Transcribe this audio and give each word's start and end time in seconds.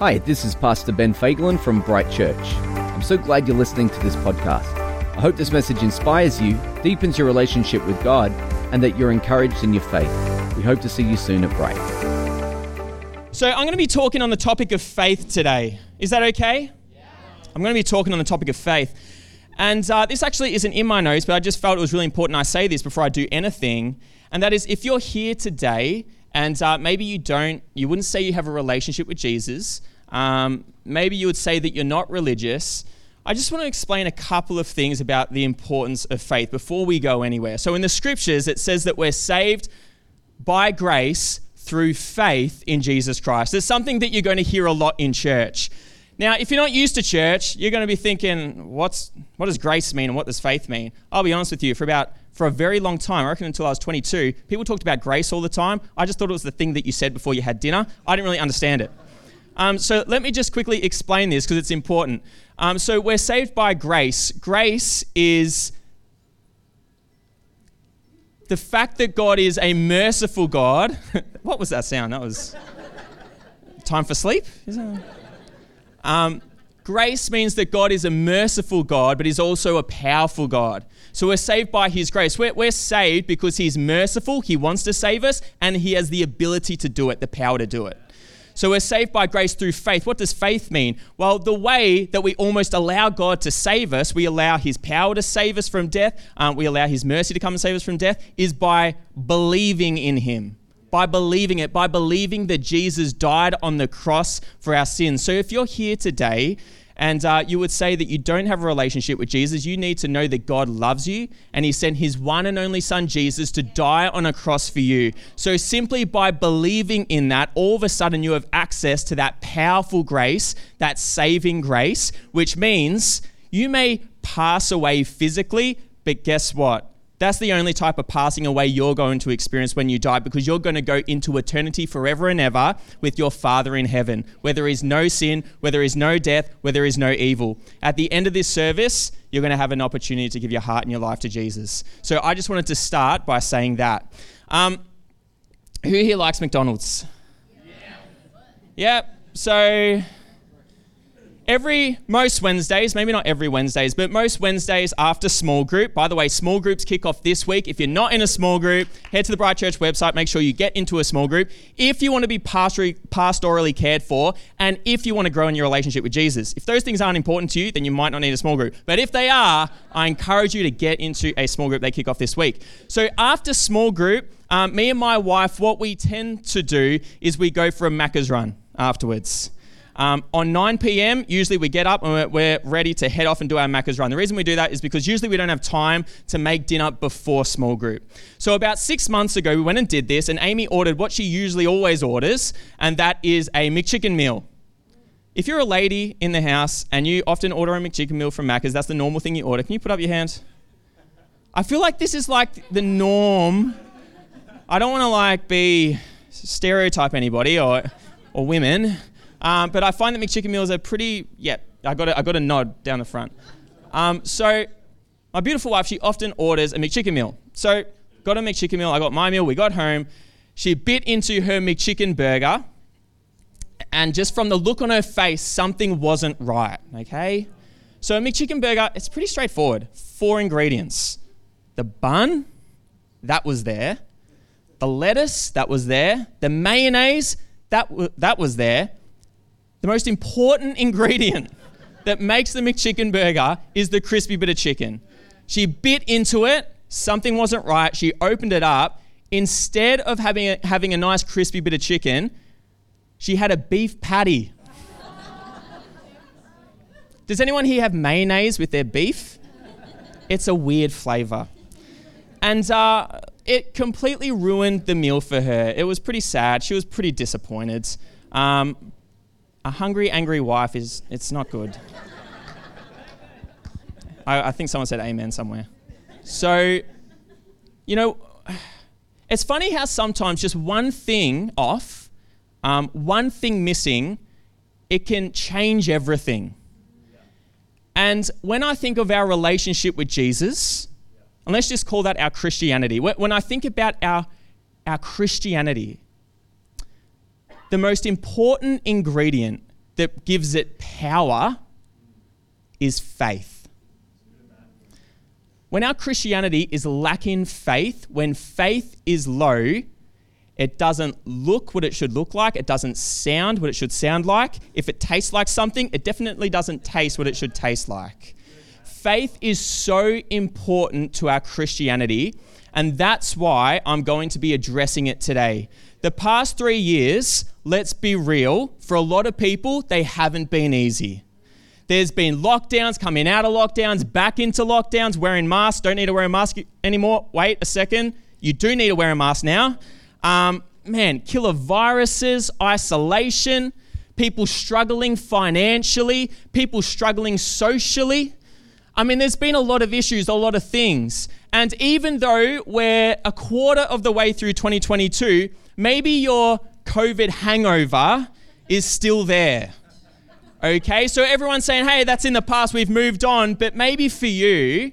Hi, 0.00 0.16
this 0.16 0.46
is 0.46 0.54
Pastor 0.54 0.92
Ben 0.92 1.12
Fagelin 1.12 1.60
from 1.60 1.82
Bright 1.82 2.10
Church. 2.10 2.54
I'm 2.64 3.02
so 3.02 3.18
glad 3.18 3.46
you're 3.46 3.54
listening 3.54 3.90
to 3.90 4.00
this 4.00 4.16
podcast. 4.16 4.64
I 5.14 5.20
hope 5.20 5.36
this 5.36 5.52
message 5.52 5.82
inspires 5.82 6.40
you, 6.40 6.58
deepens 6.82 7.18
your 7.18 7.26
relationship 7.26 7.86
with 7.86 8.02
God, 8.02 8.32
and 8.72 8.82
that 8.82 8.96
you're 8.96 9.10
encouraged 9.10 9.62
in 9.62 9.74
your 9.74 9.82
faith. 9.82 10.08
We 10.56 10.62
hope 10.62 10.80
to 10.80 10.88
see 10.88 11.02
you 11.02 11.18
soon 11.18 11.44
at 11.44 11.50
Bright. 11.50 11.76
So, 13.32 13.50
I'm 13.50 13.66
going 13.66 13.72
to 13.72 13.76
be 13.76 13.86
talking 13.86 14.22
on 14.22 14.30
the 14.30 14.38
topic 14.38 14.72
of 14.72 14.80
faith 14.80 15.28
today. 15.28 15.78
Is 15.98 16.08
that 16.08 16.22
okay? 16.22 16.72
Yeah. 16.94 17.02
I'm 17.54 17.60
going 17.60 17.74
to 17.74 17.78
be 17.78 17.82
talking 17.82 18.14
on 18.14 18.18
the 18.18 18.24
topic 18.24 18.48
of 18.48 18.56
faith. 18.56 18.94
And 19.58 19.88
uh, 19.90 20.06
this 20.06 20.22
actually 20.22 20.54
isn't 20.54 20.72
in 20.72 20.86
my 20.86 21.02
notes, 21.02 21.26
but 21.26 21.34
I 21.34 21.40
just 21.40 21.60
felt 21.60 21.76
it 21.76 21.82
was 21.82 21.92
really 21.92 22.06
important 22.06 22.36
I 22.38 22.44
say 22.44 22.68
this 22.68 22.80
before 22.80 23.04
I 23.04 23.10
do 23.10 23.28
anything. 23.30 24.00
And 24.32 24.42
that 24.42 24.54
is 24.54 24.64
if 24.64 24.82
you're 24.82 24.98
here 24.98 25.34
today 25.34 26.06
and 26.32 26.60
uh, 26.62 26.78
maybe 26.78 27.04
you 27.04 27.18
don't, 27.18 27.62
you 27.74 27.86
wouldn't 27.86 28.06
say 28.06 28.22
you 28.22 28.32
have 28.32 28.46
a 28.46 28.50
relationship 28.50 29.06
with 29.06 29.18
Jesus, 29.18 29.82
um, 30.10 30.64
maybe 30.84 31.16
you 31.16 31.26
would 31.26 31.36
say 31.36 31.58
that 31.58 31.74
you're 31.74 31.84
not 31.84 32.10
religious. 32.10 32.84
I 33.24 33.34
just 33.34 33.52
want 33.52 33.62
to 33.62 33.68
explain 33.68 34.06
a 34.06 34.12
couple 34.12 34.58
of 34.58 34.66
things 34.66 35.00
about 35.00 35.32
the 35.32 35.44
importance 35.44 36.04
of 36.06 36.22
faith 36.22 36.50
before 36.50 36.86
we 36.86 36.98
go 36.98 37.22
anywhere. 37.22 37.58
So, 37.58 37.74
in 37.74 37.82
the 37.82 37.88
scriptures, 37.88 38.48
it 38.48 38.58
says 38.58 38.84
that 38.84 38.96
we're 38.96 39.12
saved 39.12 39.68
by 40.42 40.72
grace 40.72 41.40
through 41.56 41.94
faith 41.94 42.64
in 42.66 42.80
Jesus 42.80 43.20
Christ. 43.20 43.52
There's 43.52 43.64
something 43.64 43.98
that 43.98 44.08
you're 44.08 44.22
going 44.22 44.38
to 44.38 44.42
hear 44.42 44.66
a 44.66 44.72
lot 44.72 44.94
in 44.98 45.12
church. 45.12 45.70
Now, 46.18 46.36
if 46.38 46.50
you're 46.50 46.60
not 46.60 46.72
used 46.72 46.96
to 46.96 47.02
church, 47.02 47.56
you're 47.56 47.70
going 47.70 47.82
to 47.82 47.86
be 47.86 47.96
thinking, 47.96 48.70
what's, 48.70 49.10
what 49.36 49.46
does 49.46 49.56
grace 49.56 49.94
mean 49.94 50.10
and 50.10 50.16
what 50.16 50.26
does 50.26 50.40
faith 50.40 50.68
mean? 50.68 50.92
I'll 51.10 51.22
be 51.22 51.32
honest 51.32 51.50
with 51.50 51.62
you, 51.62 51.74
for 51.74 51.84
about 51.84 52.12
for 52.32 52.46
a 52.46 52.50
very 52.50 52.80
long 52.80 52.98
time, 52.98 53.26
I 53.26 53.30
reckon 53.30 53.46
until 53.46 53.66
I 53.66 53.70
was 53.70 53.78
22, 53.78 54.32
people 54.48 54.64
talked 54.64 54.82
about 54.82 55.00
grace 55.00 55.32
all 55.32 55.40
the 55.40 55.48
time. 55.48 55.80
I 55.96 56.06
just 56.06 56.18
thought 56.18 56.30
it 56.30 56.32
was 56.32 56.42
the 56.42 56.50
thing 56.50 56.74
that 56.74 56.86
you 56.86 56.92
said 56.92 57.12
before 57.12 57.34
you 57.34 57.42
had 57.42 57.60
dinner. 57.60 57.86
I 58.06 58.16
didn't 58.16 58.24
really 58.24 58.38
understand 58.38 58.80
it. 58.80 58.90
Um, 59.56 59.78
so 59.78 60.04
let 60.06 60.22
me 60.22 60.30
just 60.30 60.52
quickly 60.52 60.82
explain 60.84 61.30
this 61.30 61.44
because 61.44 61.58
it's 61.58 61.70
important. 61.70 62.22
Um, 62.58 62.78
so 62.78 63.00
we're 63.00 63.18
saved 63.18 63.54
by 63.54 63.74
grace. 63.74 64.32
Grace 64.32 65.04
is 65.14 65.72
the 68.48 68.56
fact 68.56 68.98
that 68.98 69.14
God 69.14 69.38
is 69.38 69.58
a 69.62 69.72
merciful 69.74 70.48
God. 70.48 70.98
what 71.42 71.58
was 71.58 71.70
that 71.70 71.84
sound? 71.84 72.12
That 72.12 72.20
was 72.20 72.56
time 73.84 74.04
for 74.04 74.14
sleep? 74.14 74.44
Um, 76.02 76.42
grace 76.84 77.30
means 77.30 77.54
that 77.56 77.70
God 77.70 77.92
is 77.92 78.04
a 78.04 78.10
merciful 78.10 78.82
God, 78.82 79.18
but 79.18 79.26
He's 79.26 79.38
also 79.38 79.76
a 79.76 79.82
powerful 79.82 80.48
God. 80.48 80.84
So 81.12 81.28
we're 81.28 81.36
saved 81.36 81.70
by 81.70 81.88
His 81.88 82.10
grace. 82.10 82.38
We're, 82.38 82.52
we're 82.52 82.70
saved 82.70 83.26
because 83.26 83.56
He's 83.56 83.76
merciful, 83.76 84.40
He 84.40 84.56
wants 84.56 84.82
to 84.84 84.92
save 84.92 85.24
us, 85.24 85.42
and 85.60 85.76
He 85.76 85.92
has 85.92 86.10
the 86.10 86.22
ability 86.22 86.76
to 86.78 86.88
do 86.88 87.10
it, 87.10 87.20
the 87.20 87.28
power 87.28 87.58
to 87.58 87.66
do 87.66 87.86
it. 87.86 87.98
So 88.60 88.68
we're 88.68 88.80
saved 88.80 89.10
by 89.10 89.26
grace 89.26 89.54
through 89.54 89.72
faith. 89.72 90.04
What 90.04 90.18
does 90.18 90.34
faith 90.34 90.70
mean? 90.70 91.00
Well, 91.16 91.38
the 91.38 91.54
way 91.54 92.04
that 92.12 92.20
we 92.20 92.34
almost 92.34 92.74
allow 92.74 93.08
God 93.08 93.40
to 93.40 93.50
save 93.50 93.94
us, 93.94 94.14
we 94.14 94.26
allow 94.26 94.58
His 94.58 94.76
power 94.76 95.14
to 95.14 95.22
save 95.22 95.56
us 95.56 95.66
from 95.66 95.88
death, 95.88 96.22
um, 96.36 96.56
we 96.56 96.66
allow 96.66 96.86
His 96.86 97.02
mercy 97.02 97.32
to 97.32 97.40
come 97.40 97.54
and 97.54 97.60
save 97.62 97.74
us 97.74 97.82
from 97.82 97.96
death, 97.96 98.22
is 98.36 98.52
by 98.52 98.96
believing 99.26 99.96
in 99.96 100.18
Him. 100.18 100.58
By 100.90 101.06
believing 101.06 101.58
it, 101.58 101.72
by 101.72 101.86
believing 101.86 102.48
that 102.48 102.58
Jesus 102.58 103.14
died 103.14 103.54
on 103.62 103.78
the 103.78 103.88
cross 103.88 104.42
for 104.58 104.74
our 104.74 104.84
sins. 104.84 105.24
So 105.24 105.32
if 105.32 105.50
you're 105.50 105.64
here 105.64 105.96
today 105.96 106.58
and 107.00 107.24
uh, 107.24 107.42
you 107.48 107.58
would 107.58 107.70
say 107.70 107.96
that 107.96 108.04
you 108.04 108.18
don't 108.18 108.44
have 108.44 108.62
a 108.62 108.66
relationship 108.66 109.18
with 109.18 109.30
Jesus, 109.30 109.64
you 109.64 109.78
need 109.78 109.96
to 109.98 110.06
know 110.06 110.28
that 110.28 110.44
God 110.44 110.68
loves 110.68 111.08
you 111.08 111.28
and 111.54 111.64
He 111.64 111.72
sent 111.72 111.96
His 111.96 112.18
one 112.18 112.44
and 112.44 112.58
only 112.58 112.82
Son, 112.82 113.06
Jesus, 113.06 113.50
to 113.52 113.62
die 113.62 114.08
on 114.08 114.26
a 114.26 114.34
cross 114.34 114.68
for 114.68 114.80
you. 114.80 115.12
So, 115.34 115.56
simply 115.56 116.04
by 116.04 116.30
believing 116.30 117.06
in 117.06 117.28
that, 117.28 117.50
all 117.54 117.74
of 117.74 117.82
a 117.82 117.88
sudden 117.88 118.22
you 118.22 118.32
have 118.32 118.46
access 118.52 119.02
to 119.04 119.16
that 119.16 119.40
powerful 119.40 120.04
grace, 120.04 120.54
that 120.76 120.98
saving 120.98 121.62
grace, 121.62 122.12
which 122.32 122.58
means 122.58 123.22
you 123.50 123.70
may 123.70 124.02
pass 124.20 124.70
away 124.70 125.02
physically, 125.02 125.78
but 126.04 126.22
guess 126.22 126.54
what? 126.54 126.90
That's 127.20 127.38
the 127.38 127.52
only 127.52 127.74
type 127.74 127.98
of 127.98 128.08
passing 128.08 128.46
away 128.46 128.66
you're 128.66 128.94
going 128.94 129.18
to 129.20 129.30
experience 129.30 129.76
when 129.76 129.90
you 129.90 129.98
die 129.98 130.20
because 130.20 130.46
you're 130.46 130.58
going 130.58 130.74
to 130.74 130.82
go 130.82 131.02
into 131.06 131.36
eternity 131.36 131.84
forever 131.84 132.28
and 132.28 132.40
ever 132.40 132.74
with 133.02 133.18
your 133.18 133.30
Father 133.30 133.76
in 133.76 133.84
heaven, 133.84 134.24
where 134.40 134.54
there 134.54 134.66
is 134.66 134.82
no 134.82 135.06
sin, 135.06 135.44
where 135.60 135.70
there 135.70 135.82
is 135.82 135.94
no 135.94 136.18
death, 136.18 136.50
where 136.62 136.72
there 136.72 136.86
is 136.86 136.96
no 136.96 137.10
evil. 137.10 137.58
At 137.82 137.96
the 137.96 138.10
end 138.10 138.26
of 138.26 138.32
this 138.32 138.48
service, 138.48 139.12
you're 139.30 139.42
going 139.42 139.50
to 139.50 139.58
have 139.58 139.70
an 139.70 139.82
opportunity 139.82 140.30
to 140.30 140.40
give 140.40 140.50
your 140.50 140.62
heart 140.62 140.84
and 140.84 140.90
your 140.90 141.00
life 141.00 141.18
to 141.20 141.28
Jesus. 141.28 141.84
So 142.00 142.20
I 142.22 142.32
just 142.32 142.48
wanted 142.48 142.66
to 142.68 142.74
start 142.74 143.26
by 143.26 143.38
saying 143.38 143.76
that. 143.76 144.10
Um, 144.48 144.78
who 145.82 145.90
here 145.90 146.16
likes 146.16 146.40
McDonald's? 146.40 147.04
Yeah. 147.66 147.72
yeah. 148.76 149.02
So 149.34 150.02
every 151.50 151.98
most 152.06 152.42
Wednesdays, 152.42 152.94
maybe 152.94 153.10
not 153.10 153.26
every 153.26 153.48
Wednesdays, 153.48 153.92
but 153.92 154.08
most 154.08 154.38
Wednesdays 154.38 154.94
after 154.96 155.28
small 155.28 155.64
group. 155.64 155.92
By 155.92 156.06
the 156.06 156.14
way, 156.14 156.28
small 156.28 156.60
groups 156.60 156.84
kick 156.84 157.04
off 157.04 157.24
this 157.24 157.44
week. 157.44 157.66
If 157.66 157.80
you're 157.80 157.88
not 157.88 158.12
in 158.12 158.22
a 158.22 158.26
small 158.28 158.60
group, 158.60 158.86
head 159.10 159.24
to 159.24 159.32
the 159.32 159.36
Bright 159.36 159.56
Church 159.56 159.80
website. 159.80 160.14
Make 160.14 160.28
sure 160.28 160.40
you 160.40 160.52
get 160.52 160.76
into 160.76 161.00
a 161.00 161.04
small 161.04 161.26
group. 161.26 161.50
If 161.76 162.02
you 162.02 162.12
want 162.12 162.22
to 162.22 162.28
be 162.28 162.38
pastorally, 162.38 163.74
cared 163.74 164.04
for, 164.04 164.34
and 164.60 164.78
if 164.84 165.04
you 165.04 165.16
want 165.16 165.26
to 165.26 165.30
grow 165.30 165.48
in 165.48 165.56
your 165.56 165.64
relationship 165.64 166.04
with 166.04 166.12
Jesus, 166.12 166.54
if 166.56 166.66
those 166.66 166.84
things 166.84 167.00
aren't 167.00 167.16
important 167.16 167.50
to 167.50 167.58
you, 167.60 167.72
then 167.72 167.84
you 167.84 167.90
might 167.90 168.10
not 168.10 168.20
need 168.20 168.32
a 168.32 168.36
small 168.36 168.56
group. 168.56 168.76
But 168.86 169.00
if 169.00 169.10
they 169.10 169.28
are, 169.28 169.68
I 169.90 170.06
encourage 170.06 170.54
you 170.54 170.62
to 170.62 170.70
get 170.70 171.00
into 171.00 171.34
a 171.36 171.48
small 171.48 171.68
group. 171.68 171.82
They 171.82 171.90
kick 171.90 172.06
off 172.06 172.18
this 172.18 172.36
week. 172.36 172.62
So 172.86 173.08
after 173.18 173.54
small 173.54 173.90
group, 173.90 174.32
um, 174.50 174.72
me 174.72 174.88
and 174.88 174.98
my 175.00 175.18
wife, 175.18 175.58
what 175.58 175.80
we 175.80 175.96
tend 175.96 176.44
to 176.50 176.62
do 176.62 177.00
is 177.20 177.38
we 177.38 177.50
go 177.50 177.72
for 177.72 177.88
a 177.88 177.90
Macca's 177.90 178.30
run 178.30 178.54
afterwards. 178.78 179.50
Um, 180.00 180.24
on 180.32 180.50
9 180.50 180.78
p.m., 180.78 181.26
usually 181.28 181.58
we 181.58 181.68
get 181.68 181.86
up 181.86 182.02
and 182.02 182.10
we're, 182.10 182.28
we're, 182.28 182.58
ready 182.64 182.94
to 182.94 183.08
head 183.10 183.26
off 183.26 183.42
and 183.42 183.50
do 183.50 183.58
our 183.58 183.66
Macca's 183.66 183.98
run. 183.98 184.10
The 184.10 184.16
reason 184.16 184.34
we 184.34 184.42
do 184.42 184.56
that 184.56 184.72
is 184.72 184.80
because 184.80 185.06
usually 185.06 185.28
we 185.28 185.36
don't 185.36 185.50
have 185.50 185.60
time 185.60 186.06
to 186.28 186.38
make 186.38 186.66
dinner 186.66 186.90
before 186.90 187.44
small 187.44 187.76
group. 187.76 188.10
So 188.38 188.54
about 188.54 188.78
six 188.78 189.10
months 189.10 189.36
ago, 189.36 189.54
we 189.54 189.60
went 189.60 189.76
and 189.76 189.86
did 189.86 190.08
this, 190.08 190.30
and 190.30 190.38
Amy 190.40 190.66
ordered 190.68 190.98
what 190.98 191.12
she 191.12 191.24
usually 191.24 191.66
always 191.66 192.02
orders, 192.02 192.54
and 192.78 192.96
that 192.96 193.18
is 193.22 193.50
a 193.54 193.68
McChicken 193.68 194.14
meal. 194.14 194.48
If 195.34 195.46
you're 195.46 195.58
a 195.58 195.66
lady 195.66 196.16
in 196.18 196.32
the 196.32 196.40
house 196.40 196.86
and 196.90 197.06
you 197.06 197.22
often 197.26 197.52
order 197.52 197.74
a 197.74 197.78
McChicken 197.78 198.12
meal 198.12 198.30
from 198.30 198.46
Macca's, 198.46 198.72
that's 198.72 198.88
the 198.88 198.94
normal 198.94 199.20
thing 199.20 199.34
you 199.34 199.44
order. 199.44 199.62
Can 199.62 199.74
you 199.74 199.80
put 199.80 199.92
up 199.92 200.00
your 200.00 200.08
hand? 200.08 200.42
I 201.52 201.62
feel 201.62 201.80
like 201.80 201.98
this 201.98 202.14
is 202.14 202.26
like 202.26 202.70
the 202.70 202.80
norm. 202.80 203.74
I 204.66 204.78
don't 204.78 204.92
want 204.92 205.02
to 205.02 205.08
like 205.08 205.46
be 205.46 205.98
stereotype 206.30 207.12
anybody 207.12 207.58
or 207.58 207.82
or 208.32 208.46
women, 208.46 208.96
um, 209.40 209.70
but 209.70 209.82
I 209.82 209.90
find 209.90 210.14
that 210.14 210.20
McChicken 210.20 210.50
meals 210.50 210.70
are 210.70 210.78
pretty, 210.78 211.26
yeah, 211.36 211.56
I 211.84 211.94
got 211.94 212.08
a, 212.08 212.18
I 212.18 212.22
got 212.22 212.36
a 212.36 212.40
nod 212.40 212.82
down 212.82 212.98
the 212.98 213.04
front. 213.04 213.32
Um, 213.92 214.24
so 214.24 214.64
my 215.32 215.40
beautiful 215.40 215.70
wife, 215.70 215.86
she 215.86 215.98
often 216.00 216.32
orders 216.36 216.72
a 216.72 216.76
McChicken 216.76 217.12
meal. 217.12 217.38
So 217.52 217.84
got 218.24 218.36
a 218.36 218.40
McChicken 218.40 218.78
meal, 218.78 218.90
I 218.90 218.98
got 218.98 219.12
my 219.12 219.30
meal, 219.30 219.44
we 219.44 219.54
got 219.54 219.72
home. 219.72 220.06
She 220.54 220.74
bit 220.74 221.04
into 221.04 221.40
her 221.40 221.60
McChicken 221.60 222.14
burger, 222.16 222.64
and 223.92 224.14
just 224.14 224.34
from 224.34 224.48
the 224.48 224.56
look 224.56 224.82
on 224.82 224.90
her 224.90 225.02
face, 225.02 225.40
something 225.40 226.00
wasn't 226.00 226.36
right, 226.38 226.78
okay? 226.94 227.48
So 228.00 228.16
a 228.16 228.20
McChicken 228.20 228.60
burger, 228.60 228.90
it's 228.94 229.08
pretty 229.08 229.26
straightforward. 229.26 229.88
Four 229.94 230.40
ingredients. 230.40 231.18
The 231.76 231.84
bun, 231.84 232.44
that 233.22 233.44
was 233.44 233.64
there. 233.64 233.98
The 234.78 234.86
lettuce, 234.86 235.50
that 235.50 235.68
was 235.68 235.86
there. 235.86 236.26
The 236.40 236.48
mayonnaise, 236.48 237.36
that, 237.70 237.88
w- 237.90 238.10
that 238.18 238.38
was 238.38 238.56
there. 238.56 238.90
The 239.80 239.88
most 239.88 240.06
important 240.06 240.78
ingredient 240.78 241.50
that 242.04 242.20
makes 242.20 242.52
the 242.52 242.60
McChicken 242.60 243.12
burger 243.12 243.58
is 243.74 243.88
the 243.88 244.00
crispy 244.00 244.36
bit 244.36 244.48
of 244.48 244.56
chicken. 244.56 245.00
She 245.46 245.66
bit 245.66 246.02
into 246.04 246.44
it, 246.44 246.74
something 246.88 247.36
wasn't 247.36 247.64
right, 247.64 247.96
she 247.96 248.12
opened 248.20 248.52
it 248.52 248.62
up. 248.62 249.02
Instead 249.30 250.00
of 250.00 250.18
having 250.18 250.48
a, 250.48 250.58
having 250.64 250.92
a 250.92 250.96
nice 250.96 251.22
crispy 251.22 251.60
bit 251.60 251.72
of 251.72 251.80
chicken, 251.80 252.30
she 253.18 253.36
had 253.36 253.50
a 253.50 253.56
beef 253.56 254.00
patty. 254.00 254.52
Does 257.26 257.40
anyone 257.40 257.64
here 257.64 257.80
have 257.80 257.94
mayonnaise 257.94 258.58
with 258.58 258.72
their 258.72 258.84
beef? 258.84 259.38
It's 260.28 260.48
a 260.48 260.54
weird 260.54 260.92
flavor. 260.92 261.48
And 262.42 262.68
uh, 262.70 263.20
it 263.44 263.74
completely 263.74 264.32
ruined 264.32 264.86
the 264.86 264.94
meal 264.94 265.20
for 265.20 265.40
her. 265.40 265.72
It 265.76 265.84
was 265.84 265.98
pretty 265.98 266.20
sad. 266.20 266.62
She 266.62 266.74
was 266.74 266.84
pretty 266.84 267.12
disappointed. 267.12 267.88
Um, 268.32 268.92
a 269.64 269.70
hungry, 269.70 270.10
angry 270.10 270.40
wife 270.40 270.74
is 270.74 271.02
it's 271.10 271.30
not 271.32 271.50
good. 271.50 271.76
I, 274.26 274.48
I, 274.48 274.52
think 274.52 274.68
someone 274.68 274.86
said 274.86 275.00
amen 275.00 275.32
somewhere. 275.32 275.66
So, 276.22 276.80
you 277.86 277.96
know, 277.96 278.16
it's 279.28 279.44
funny 279.44 279.72
how 279.72 279.84
sometimes 279.84 280.40
just 280.40 280.56
one 280.56 280.90
thing 280.90 281.52
off, 281.56 282.10
um, 282.62 282.88
one 282.92 283.30
thing 283.30 283.64
missing, 283.64 284.18
it 284.88 285.06
can 285.06 285.32
change 285.32 285.88
everything. 285.88 286.54
And 287.94 288.28
when 288.40 288.62
I 288.62 288.74
think 288.74 288.98
of 288.98 289.10
our 289.10 289.26
relationship 289.26 289.96
with 289.96 290.08
Jesus, 290.08 290.88
and 291.46 291.52
let's 291.52 291.68
just 291.68 291.86
call 291.86 292.02
that 292.04 292.18
our 292.18 292.30
Christianity, 292.30 292.98
when 293.00 293.32
I 293.32 293.40
think 293.40 293.64
about 293.64 293.94
our, 294.02 294.26
our 294.86 294.98
Christianity, 294.98 295.99
the 297.70 297.78
most 297.78 298.04
important 298.06 298.82
ingredient, 298.84 299.64
that 299.96 300.24
gives 300.24 300.54
it 300.54 300.78
power 300.78 301.58
is 302.78 302.98
faith. 302.98 303.68
When 305.68 305.84
our 305.84 305.94
Christianity 305.94 306.68
is 306.72 306.86
lacking 306.86 307.44
faith, 307.44 308.06
when 308.08 308.34
faith 308.34 308.96
is 309.04 309.28
low, 309.28 309.82
it 310.56 310.78
doesn't 310.78 311.16
look 311.26 311.74
what 311.74 311.84
it 311.84 311.94
should 311.94 312.12
look 312.12 312.34
like. 312.34 312.56
It 312.56 312.66
doesn't 312.66 312.96
sound 312.96 313.58
what 313.58 313.70
it 313.70 313.74
should 313.74 313.92
sound 313.92 314.26
like. 314.26 314.56
If 314.74 314.88
it 314.88 315.00
tastes 315.00 315.32
like 315.32 315.48
something, 315.48 315.90
it 315.92 316.02
definitely 316.02 316.50
doesn't 316.50 316.82
taste 316.82 317.18
what 317.18 317.26
it 317.26 317.36
should 317.36 317.54
taste 317.54 317.88
like. 317.88 318.34
Faith 318.82 319.38
is 319.40 319.60
so 319.60 320.20
important 320.30 321.14
to 321.14 321.28
our 321.28 321.40
Christianity, 321.40 322.34
and 322.72 322.96
that's 322.96 323.36
why 323.36 323.80
I'm 323.84 324.02
going 324.02 324.28
to 324.30 324.38
be 324.38 324.54
addressing 324.54 325.06
it 325.06 325.20
today. 325.20 325.68
The 326.02 326.10
past 326.10 326.56
three 326.56 326.78
years, 326.78 327.44
let's 327.64 327.92
be 327.92 328.16
real, 328.16 328.72
for 328.80 328.94
a 328.94 329.00
lot 329.00 329.26
of 329.26 329.36
people, 329.36 329.82
they 329.82 330.02
haven't 330.02 330.50
been 330.50 330.72
easy. 330.72 331.24
There's 331.88 332.10
been 332.10 332.36
lockdowns, 332.38 332.98
coming 332.98 333.26
out 333.26 333.44
of 333.44 333.52
lockdowns, 333.52 334.10
back 334.10 334.38
into 334.38 334.64
lockdowns, 334.64 335.16
wearing 335.16 335.48
masks, 335.48 335.80
don't 335.80 335.96
need 335.96 336.06
to 336.06 336.12
wear 336.12 336.24
a 336.24 336.28
mask 336.28 336.56
anymore. 336.84 337.28
Wait 337.32 337.58
a 337.60 337.66
second, 337.66 338.14
you 338.38 338.52
do 338.52 338.76
need 338.76 338.88
to 338.88 338.94
wear 338.94 339.10
a 339.10 339.16
mask 339.16 339.44
now. 339.44 339.78
Um, 340.22 340.62
man, 340.84 341.20
killer 341.20 341.52
viruses, 341.52 342.50
isolation, 342.62 343.72
people 344.16 344.46
struggling 344.46 345.16
financially, 345.16 346.30
people 346.52 346.82
struggling 346.82 347.38
socially. 347.38 348.34
I 348.96 349.04
mean, 349.04 349.18
there's 349.18 349.36
been 349.36 349.54
a 349.54 349.60
lot 349.60 349.82
of 349.82 349.94
issues, 349.94 350.28
a 350.28 350.34
lot 350.34 350.54
of 350.54 350.64
things. 350.64 351.28
And 351.52 351.72
even 351.80 352.18
though 352.18 352.62
we're 352.66 353.16
a 353.24 353.32
quarter 353.32 353.82
of 353.82 354.02
the 354.02 354.12
way 354.12 354.32
through 354.32 354.52
2022, 354.52 355.48
maybe 355.76 356.10
your 356.10 356.60
COVID 356.84 357.30
hangover 357.30 358.28
is 358.68 358.84
still 358.84 359.24
there. 359.24 359.72
Okay, 360.62 361.08
so 361.08 361.22
everyone's 361.22 361.64
saying, 361.64 361.86
hey, 361.86 362.04
that's 362.04 362.24
in 362.24 362.34
the 362.34 362.42
past, 362.42 362.74
we've 362.74 362.90
moved 362.90 363.24
on, 363.24 363.54
but 363.54 363.74
maybe 363.74 364.10
for 364.10 364.26
you, 364.26 364.92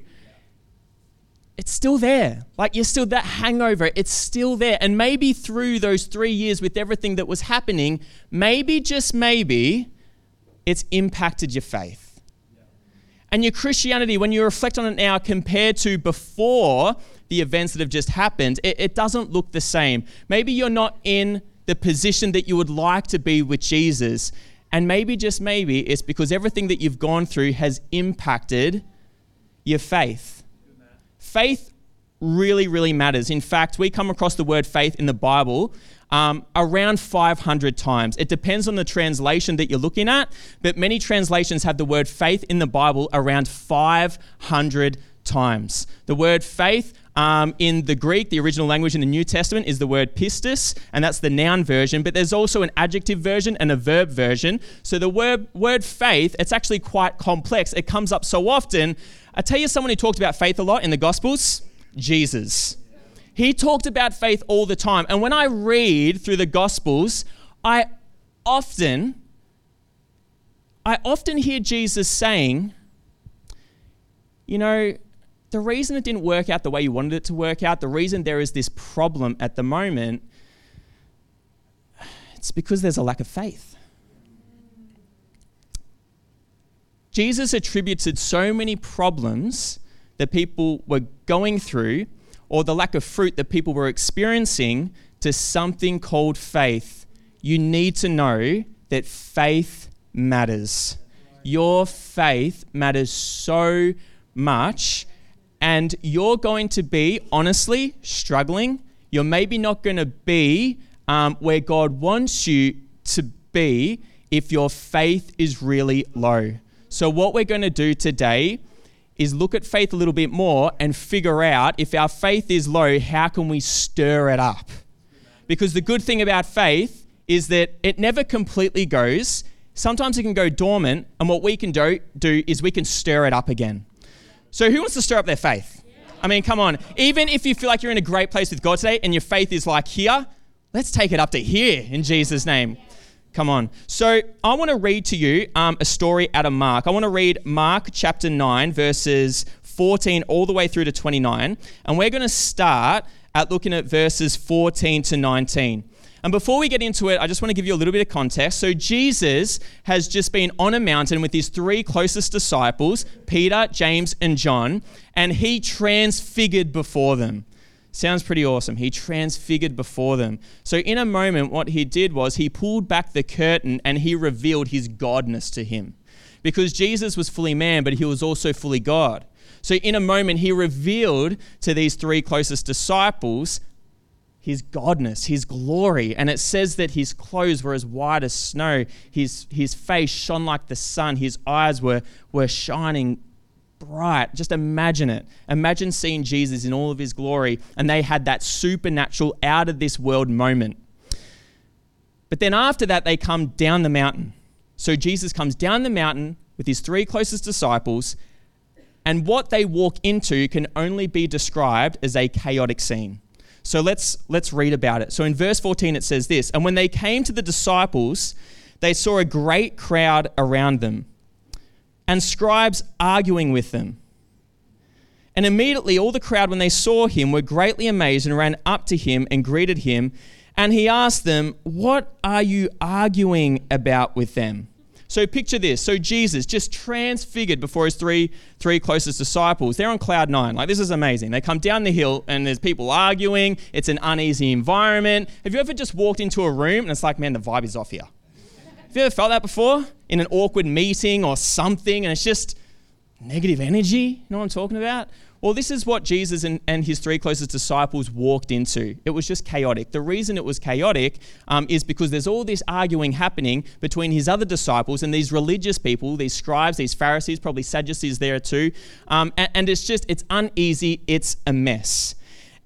it's 1.58 1.72
still 1.72 1.98
there. 1.98 2.46
Like 2.58 2.76
you're 2.76 2.86
still 2.86 3.06
that 3.08 3.26
hangover, 3.26 3.90
it's 3.96 4.12
still 4.12 4.56
there. 4.56 4.78
And 4.80 4.98
maybe 4.98 5.34
through 5.34 5.80
those 5.80 6.06
three 6.06 6.32
years 6.32 6.62
with 6.62 6.78
everything 6.78 7.18
that 7.18 7.28
was 7.28 7.42
happening, 7.42 8.00
maybe, 8.32 8.80
just 8.80 9.14
maybe, 9.14 9.92
it's 10.66 10.86
impacted 10.92 11.54
your 11.54 11.64
faith. 11.64 12.07
And 13.32 13.44
your 13.44 13.52
Christianity, 13.52 14.18
when 14.18 14.32
you 14.32 14.44
reflect 14.44 14.78
on 14.78 14.86
it 14.86 14.96
now 14.96 15.18
compared 15.18 15.78
to 15.78 15.98
before 15.98 16.96
the 17.28 17.42
events 17.42 17.74
that 17.74 17.80
have 17.80 17.90
just 17.90 18.10
happened, 18.10 18.60
it, 18.64 18.80
it 18.80 18.96
doesn't 18.96 19.32
look 19.32 19.52
the 19.52 19.62
same. 19.62 20.06
Maybe 20.30 20.54
you're 20.54 20.70
not 20.70 20.98
in 21.04 21.42
the 21.66 21.76
position 21.76 22.32
that 22.32 22.48
you 22.48 22.56
would 22.56 22.70
like 22.70 23.08
to 23.08 23.20
be 23.20 23.42
with 23.42 23.60
Jesus. 23.60 24.32
And 24.72 24.88
maybe, 24.88 25.18
just 25.18 25.42
maybe, 25.42 25.80
it's 25.82 26.02
because 26.02 26.32
everything 26.32 26.68
that 26.68 26.82
you've 26.82 27.00
gone 27.00 27.26
through 27.26 27.54
has 27.54 27.82
impacted 27.92 28.84
your 29.66 29.80
faith. 29.80 30.44
Faith 31.18 31.74
really, 32.20 32.68
really 32.68 32.94
matters. 32.94 33.30
In 33.30 33.42
fact, 33.42 33.78
we 33.78 33.90
come 33.90 34.10
across 34.10 34.36
the 34.36 34.44
word 34.44 34.66
faith 34.66 34.96
in 34.96 35.06
the 35.06 35.14
Bible 35.14 35.74
um, 36.12 36.46
around 36.56 37.00
500 37.00 37.78
times. 37.78 38.16
It 38.18 38.30
depends 38.30 38.68
on 38.68 38.76
the 38.76 38.86
translation 38.86 39.58
that 39.58 39.70
you're 39.70 39.80
looking 39.80 40.08
at, 40.08 40.32
but 40.62 40.78
many 40.78 41.00
translations 41.00 41.64
have 41.64 41.78
the 41.78 41.86
word 41.86 42.08
faith 42.08 42.44
in 42.50 42.60
the 42.60 42.68
Bible 42.68 43.10
around 43.14 43.48
500 43.48 44.98
times. 45.24 45.88
The 46.06 46.16
word 46.16 46.44
faith 46.44 46.94
um, 47.18 47.56
in 47.60 47.86
the 47.86 47.96
Greek, 47.96 48.30
the 48.30 48.40
original 48.40 48.68
language 48.68 48.96
in 48.96 49.02
the 49.02 49.08
New 49.08 49.24
Testament, 49.24 49.66
is 49.66 49.80
the 49.80 49.88
word 49.88 50.16
pistis, 50.16 50.78
and 50.94 51.04
that's 51.04 51.20
the 51.20 51.30
noun 51.30 51.64
version, 51.64 52.04
but 52.04 52.14
there's 52.14 52.32
also 52.32 52.62
an 52.62 52.72
adjective 52.78 53.20
version 53.20 53.58
and 53.58 53.72
a 53.72 53.76
verb 53.76 54.10
version. 54.10 54.60
So 54.84 55.00
the 55.00 55.10
word, 55.10 55.48
word 55.54 55.84
faith, 55.84 56.36
it's 56.40 56.52
actually 56.52 56.80
quite 56.80 57.18
complex. 57.18 57.74
It 57.74 57.88
comes 57.88 58.12
up 58.12 58.24
so 58.24 58.48
often. 58.48 58.96
I 59.34 59.42
tell 59.42 59.58
you 59.58 59.68
someone 59.68 59.90
who 59.90 59.96
talked 59.96 60.20
about 60.20 60.36
faith 60.36 60.60
a 60.60 60.64
lot 60.64 60.84
in 60.84 60.90
the 60.92 60.98
Gospels 60.98 61.64
Jesus. 61.98 62.78
He 63.34 63.54
talked 63.54 63.86
about 63.86 64.14
faith 64.14 64.42
all 64.48 64.66
the 64.66 64.76
time. 64.76 65.06
And 65.10 65.22
when 65.22 65.34
I 65.34 65.46
read 65.46 66.22
through 66.22 66.38
the 66.38 66.46
Gospels, 66.46 67.26
I 67.64 67.88
often 68.46 69.22
I 70.86 71.00
often 71.04 71.38
hear 71.38 71.60
Jesus 71.60 72.08
saying, 72.08 72.74
you 74.46 74.58
know, 74.58 74.96
the 75.50 75.60
reason 75.60 75.98
it 75.98 76.06
didn't 76.06 76.22
work 76.22 76.50
out 76.50 76.64
the 76.64 76.72
way 76.72 76.82
you 76.82 76.94
wanted 76.94 77.12
it 77.14 77.24
to 77.26 77.34
work 77.34 77.62
out, 77.62 77.82
the 77.82 77.90
reason 77.90 78.24
there 78.24 78.40
is 78.40 78.54
this 78.54 78.70
problem 78.70 79.36
at 79.42 79.58
the 79.58 79.64
moment, 79.64 80.24
it's 82.38 82.52
because 82.52 82.82
there's 82.82 82.96
a 82.96 83.04
lack 83.04 83.20
of 83.20 83.28
faith. 83.28 83.76
Jesus 87.12 87.54
attributed 87.54 88.18
so 88.18 88.54
many 88.54 88.76
problems 88.76 89.80
that 90.18 90.32
people 90.32 90.84
were 90.88 91.02
going 91.26 91.60
through, 91.60 92.06
or 92.50 92.64
the 92.64 92.76
lack 92.76 92.96
of 92.96 93.04
fruit 93.04 93.36
that 93.38 93.50
people 93.50 93.74
were 93.74 93.88
experiencing, 93.88 94.94
to 95.20 95.34
something 95.34 96.00
called 96.00 96.38
faith. 96.38 97.06
You 97.42 97.60
need 97.60 97.96
to 97.98 98.10
know 98.10 98.64
that 98.90 99.06
faith 99.06 99.90
matters. 100.14 100.98
Your 101.44 101.86
faith 101.86 102.66
matters 102.74 103.12
so 103.12 103.94
much 104.36 105.08
and 105.62 105.96
you're 106.02 106.38
going 106.38 106.70
to 106.70 106.84
be, 106.84 107.20
honestly, 107.32 107.96
struggling. 108.02 108.84
You're 109.12 109.24
maybe 109.24 109.58
not 109.58 109.84
going 109.84 109.96
to 109.96 110.06
be 110.06 110.80
um, 111.08 111.36
where 111.40 111.60
God 111.60 112.00
wants 112.00 112.48
you 112.48 112.76
to 113.06 113.24
be 113.24 114.02
if 114.30 114.52
your 114.52 114.70
faith 114.70 115.34
is 115.38 115.62
really 115.62 116.06
low. 116.14 116.56
So, 116.90 117.10
what 117.10 117.34
we're 117.34 117.46
going 117.46 117.62
to 117.62 117.70
do 117.70 117.94
today 117.94 118.60
is 119.18 119.34
look 119.34 119.56
at 119.56 119.66
faith 119.66 119.94
a 119.94 119.96
little 119.96 120.14
bit 120.14 120.32
more 120.32 120.72
and 120.80 120.96
figure 120.96 121.44
out 121.44 121.76
if 121.78 121.94
our 121.94 122.08
faith 122.08 122.50
is 122.52 122.68
low, 122.68 123.00
how 123.00 123.28
can 123.28 123.48
we 123.48 123.60
stir 123.60 124.30
it 124.30 124.40
up? 124.40 124.70
Because 125.48 125.74
the 125.74 125.82
good 125.82 126.02
thing 126.02 126.22
about 126.22 126.46
faith 126.46 127.08
is 127.28 127.48
that 127.48 127.76
it 127.84 128.00
never 128.00 128.24
completely 128.24 128.86
goes. 128.86 129.44
Sometimes 129.74 130.18
it 130.18 130.24
can 130.24 130.34
go 130.34 130.50
dormant, 130.50 131.08
and 131.20 131.30
what 131.30 131.44
we 131.44 131.56
can 131.56 131.72
do, 131.72 132.00
do 132.18 132.44
is 132.48 132.62
we 132.62 132.72
can 132.72 132.86
stir 132.86 133.26
it 133.26 133.34
up 133.34 133.50
again. 133.50 133.86
So, 134.50 134.72
who 134.72 134.80
wants 134.80 134.96
to 134.96 135.02
stir 135.02 135.18
up 135.18 135.26
their 135.26 135.36
faith? 135.36 135.84
I 136.22 136.28
mean, 136.28 136.42
come 136.42 136.60
on. 136.60 136.80
Even 136.96 137.30
if 137.30 137.46
you 137.46 137.54
feel 137.54 137.70
like 137.70 137.84
you're 137.84 137.92
in 137.92 137.98
a 137.98 138.02
great 138.02 138.32
place 138.32 138.50
with 138.50 138.62
God 138.62 138.80
today 138.80 139.00
and 139.04 139.14
your 139.14 139.22
faith 139.22 139.52
is 139.52 139.68
like 139.68 139.88
here, 139.88 140.26
let's 140.74 140.90
take 140.92 141.12
it 141.12 141.20
up 141.20 141.30
to 141.32 141.40
here 141.40 141.86
in 141.90 142.02
Jesus' 142.02 142.46
name. 142.46 142.78
Come 143.38 143.52
on. 143.52 143.70
So, 143.86 144.20
I 144.44 144.56
want 144.56 144.72
to 144.72 144.78
read 144.78 145.06
to 145.06 145.16
you 145.16 145.48
um, 145.54 145.78
a 145.80 145.86
story 145.86 146.28
out 146.34 146.48
of 146.48 146.54
Mark. 146.54 146.88
I 146.88 146.90
want 146.90 147.04
to 147.04 147.10
read 147.10 147.38
Mark 147.46 147.90
chapter 147.92 148.32
9, 148.32 148.74
verses 148.74 149.46
14 149.62 150.24
all 150.24 150.48
the 150.48 150.54
way 150.54 150.68
through 150.68 150.86
to 150.86 150.92
29. 150.92 151.56
And 151.86 151.98
we're 152.00 152.10
going 152.10 152.24
to 152.24 152.30
start 152.30 153.06
at 153.36 153.52
looking 153.52 153.74
at 153.74 153.86
verses 153.86 154.36
14 154.36 155.04
to 155.04 155.18
19. 155.18 155.88
And 156.24 156.32
before 156.32 156.58
we 156.58 156.68
get 156.68 156.82
into 156.82 157.10
it, 157.10 157.22
I 157.22 157.28
just 157.28 157.44
want 157.44 157.52
to 157.52 157.54
give 157.54 157.68
you 157.68 157.76
a 157.76 157.78
little 157.78 157.92
bit 157.92 158.02
of 158.02 158.10
context. 158.10 158.58
So, 158.58 158.74
Jesus 158.74 159.60
has 159.84 160.08
just 160.08 160.34
been 160.34 160.50
on 160.58 160.74
a 160.74 160.80
mountain 160.80 161.22
with 161.22 161.32
his 161.32 161.50
three 161.50 161.84
closest 161.84 162.32
disciples, 162.32 163.06
Peter, 163.28 163.68
James, 163.72 164.16
and 164.20 164.36
John, 164.36 164.82
and 165.14 165.32
he 165.32 165.60
transfigured 165.60 166.72
before 166.72 167.16
them. 167.16 167.46
Sounds 167.98 168.22
pretty 168.22 168.46
awesome. 168.46 168.76
He 168.76 168.92
transfigured 168.92 169.76
before 169.76 170.18
them. 170.18 170.38
So, 170.64 170.78
in 170.78 171.00
a 171.00 171.04
moment, 171.04 171.52
what 171.52 171.70
he 171.70 171.84
did 171.84 172.14
was 172.14 172.36
he 172.36 172.48
pulled 172.48 172.88
back 172.88 173.12
the 173.12 173.24
curtain 173.24 173.82
and 173.84 173.98
he 173.98 174.14
revealed 174.14 174.68
his 174.68 174.88
godness 174.88 175.52
to 175.56 175.64
him. 175.64 175.96
Because 176.44 176.74
Jesus 176.74 177.18
was 177.18 177.28
fully 177.28 177.56
man, 177.56 177.84
but 177.84 177.94
he 177.94 178.06
was 178.06 178.22
also 178.22 178.54
fully 178.54 178.80
God. 178.80 179.26
So, 179.64 179.74
in 179.74 179.96
a 179.96 180.00
moment, 180.00 180.42
he 180.42 180.52
revealed 180.52 181.38
to 181.62 181.74
these 181.74 181.96
three 181.96 182.22
closest 182.22 182.68
disciples 182.68 183.62
his 184.40 184.62
godness, 184.62 185.26
his 185.26 185.44
glory. 185.44 186.16
And 186.16 186.30
it 186.30 186.40
says 186.40 186.76
that 186.76 186.92
his 186.92 187.14
clothes 187.14 187.64
were 187.64 187.74
as 187.74 187.84
white 187.84 188.24
as 188.24 188.32
snow, 188.32 188.86
his, 189.10 189.48
his 189.50 189.74
face 189.74 190.12
shone 190.12 190.46
like 190.46 190.68
the 190.68 190.76
sun, 190.76 191.16
his 191.16 191.40
eyes 191.48 191.82
were, 191.82 192.04
were 192.32 192.48
shining 192.48 193.24
bright. 193.80 194.34
Just 194.34 194.52
imagine 194.52 195.10
it. 195.10 195.26
Imagine 195.50 195.92
seeing 195.92 196.24
Jesus 196.24 196.66
in 196.66 196.74
all 196.74 196.92
of 196.92 197.00
his 197.00 197.14
glory, 197.14 197.60
and 197.76 197.90
they 197.90 198.02
had 198.02 198.26
that 198.26 198.44
supernatural, 198.44 199.38
out 199.44 199.70
of 199.70 199.80
this 199.80 200.00
world 200.00 200.30
moment. 200.30 200.78
But 202.30 202.40
then 202.40 202.54
after 202.54 202.86
that, 202.86 203.06
they 203.06 203.18
come 203.18 203.48
down 203.48 203.84
the 203.84 203.90
mountain. 203.90 204.34
So 204.76 204.96
Jesus 204.96 205.34
comes 205.34 205.56
down 205.56 205.84
the 205.84 205.90
mountain 205.90 206.38
with 206.58 206.68
his 206.68 206.80
three 206.80 207.06
closest 207.06 207.44
disciples, 207.44 208.16
and 209.06 209.26
what 209.26 209.50
they 209.50 209.64
walk 209.64 209.98
into 210.04 210.48
can 210.50 210.68
only 210.76 211.08
be 211.08 211.28
described 211.28 211.98
as 212.04 212.16
a 212.16 212.28
chaotic 212.28 212.80
scene. 212.80 213.22
So 213.64 213.82
let's, 213.82 214.18
let's 214.28 214.54
read 214.54 214.74
about 214.74 215.02
it. 215.02 215.12
So 215.12 215.24
in 215.24 215.36
verse 215.36 215.60
14, 215.60 215.96
it 215.96 216.04
says 216.04 216.28
this 216.28 216.50
And 216.52 216.64
when 216.64 216.76
they 216.76 216.88
came 216.88 217.24
to 217.24 217.32
the 217.32 217.42
disciples, 217.42 218.36
they 218.80 218.94
saw 218.94 219.18
a 219.18 219.26
great 219.26 219.78
crowd 219.78 220.30
around 220.38 220.82
them, 220.82 221.06
and 222.08 222.24
scribes 222.24 222.84
arguing 223.00 223.52
with 223.52 223.72
them. 223.72 223.98
And 225.36 225.46
immediately 225.46 226.00
all 226.00 226.12
the 226.12 226.20
crowd, 226.20 226.50
when 226.50 226.60
they 226.60 226.70
saw 226.70 227.08
him, 227.08 227.32
were 227.32 227.44
greatly 227.44 227.88
amazed 227.88 228.26
and 228.26 228.36
ran 228.36 228.56
up 228.66 228.88
to 228.88 228.98
him 228.98 229.28
and 229.30 229.44
greeted 229.44 229.80
him. 229.80 230.12
And 230.56 230.74
he 230.74 230.88
asked 230.88 231.26
them, 231.26 231.56
What 231.62 232.18
are 232.24 232.42
you 232.42 232.70
arguing 232.82 233.68
about 233.70 234.16
with 234.16 234.34
them? 234.34 234.68
So 235.10 235.26
picture 235.26 235.60
this. 235.60 235.82
So 235.82 235.98
Jesus 235.98 236.46
just 236.46 236.74
transfigured 236.74 237.60
before 237.60 237.86
his 237.86 237.96
three 237.96 238.32
three 238.60 238.80
closest 238.80 239.18
disciples. 239.18 239.78
They're 239.78 239.90
on 239.90 240.00
cloud 240.00 240.30
nine. 240.30 240.56
Like 240.56 240.68
this 240.68 240.80
is 240.80 240.92
amazing. 240.92 241.32
They 241.32 241.40
come 241.40 241.60
down 241.60 241.84
the 241.84 241.92
hill 241.92 242.26
and 242.28 242.46
there's 242.46 242.60
people 242.60 242.90
arguing. 242.90 243.58
It's 243.74 243.90
an 243.90 244.00
uneasy 244.02 244.52
environment. 244.52 245.30
Have 245.44 245.54
you 245.54 245.60
ever 245.60 245.74
just 245.74 245.94
walked 245.94 246.20
into 246.20 246.44
a 246.44 246.52
room 246.52 246.86
and 246.86 246.92
it's 246.92 247.04
like, 247.04 247.20
man, 247.20 247.34
the 247.34 247.40
vibe 247.40 247.64
is 247.64 247.76
off 247.76 247.92
here? 247.92 248.02
Have 248.88 248.96
you 248.96 249.04
ever 249.04 249.12
felt 249.12 249.30
that 249.30 249.42
before? 249.42 249.86
In 250.10 250.20
an 250.20 250.28
awkward 250.32 250.66
meeting 250.66 251.24
or 251.24 251.36
something, 251.38 252.06
and 252.06 252.12
it's 252.12 252.24
just 252.24 252.58
negative 253.20 253.60
energy? 253.60 253.98
You 253.98 254.26
know 254.30 254.38
what 254.38 254.44
I'm 254.44 254.50
talking 254.50 254.78
about? 254.78 255.10
Well, 255.40 255.54
this 255.54 255.70
is 255.70 255.86
what 255.86 256.04
Jesus 256.04 256.44
and, 256.44 256.60
and 256.68 256.84
his 256.84 256.98
three 256.98 257.20
closest 257.20 257.52
disciples 257.52 258.10
walked 258.10 258.52
into. 258.52 258.96
It 259.06 259.12
was 259.12 259.28
just 259.28 259.46
chaotic. 259.46 259.92
The 259.92 260.02
reason 260.02 260.36
it 260.36 260.44
was 260.44 260.58
chaotic 260.58 261.20
um, 261.48 261.68
is 261.70 261.84
because 261.84 262.10
there's 262.10 262.26
all 262.26 262.44
this 262.44 262.64
arguing 262.68 263.12
happening 263.12 263.64
between 263.80 264.12
his 264.12 264.28
other 264.28 264.46
disciples 264.46 265.04
and 265.04 265.14
these 265.14 265.32
religious 265.32 265.78
people, 265.78 266.18
these 266.18 266.34
scribes, 266.34 266.78
these 266.78 266.96
Pharisees, 266.96 267.40
probably 267.40 267.62
Sadducees 267.62 268.18
there 268.18 268.40
too. 268.40 268.72
Um, 269.10 269.32
and, 269.38 269.50
and 269.54 269.70
it's 269.70 269.86
just, 269.86 270.06
it's 270.08 270.24
uneasy, 270.32 271.02
it's 271.06 271.38
a 271.46 271.54
mess. 271.54 272.16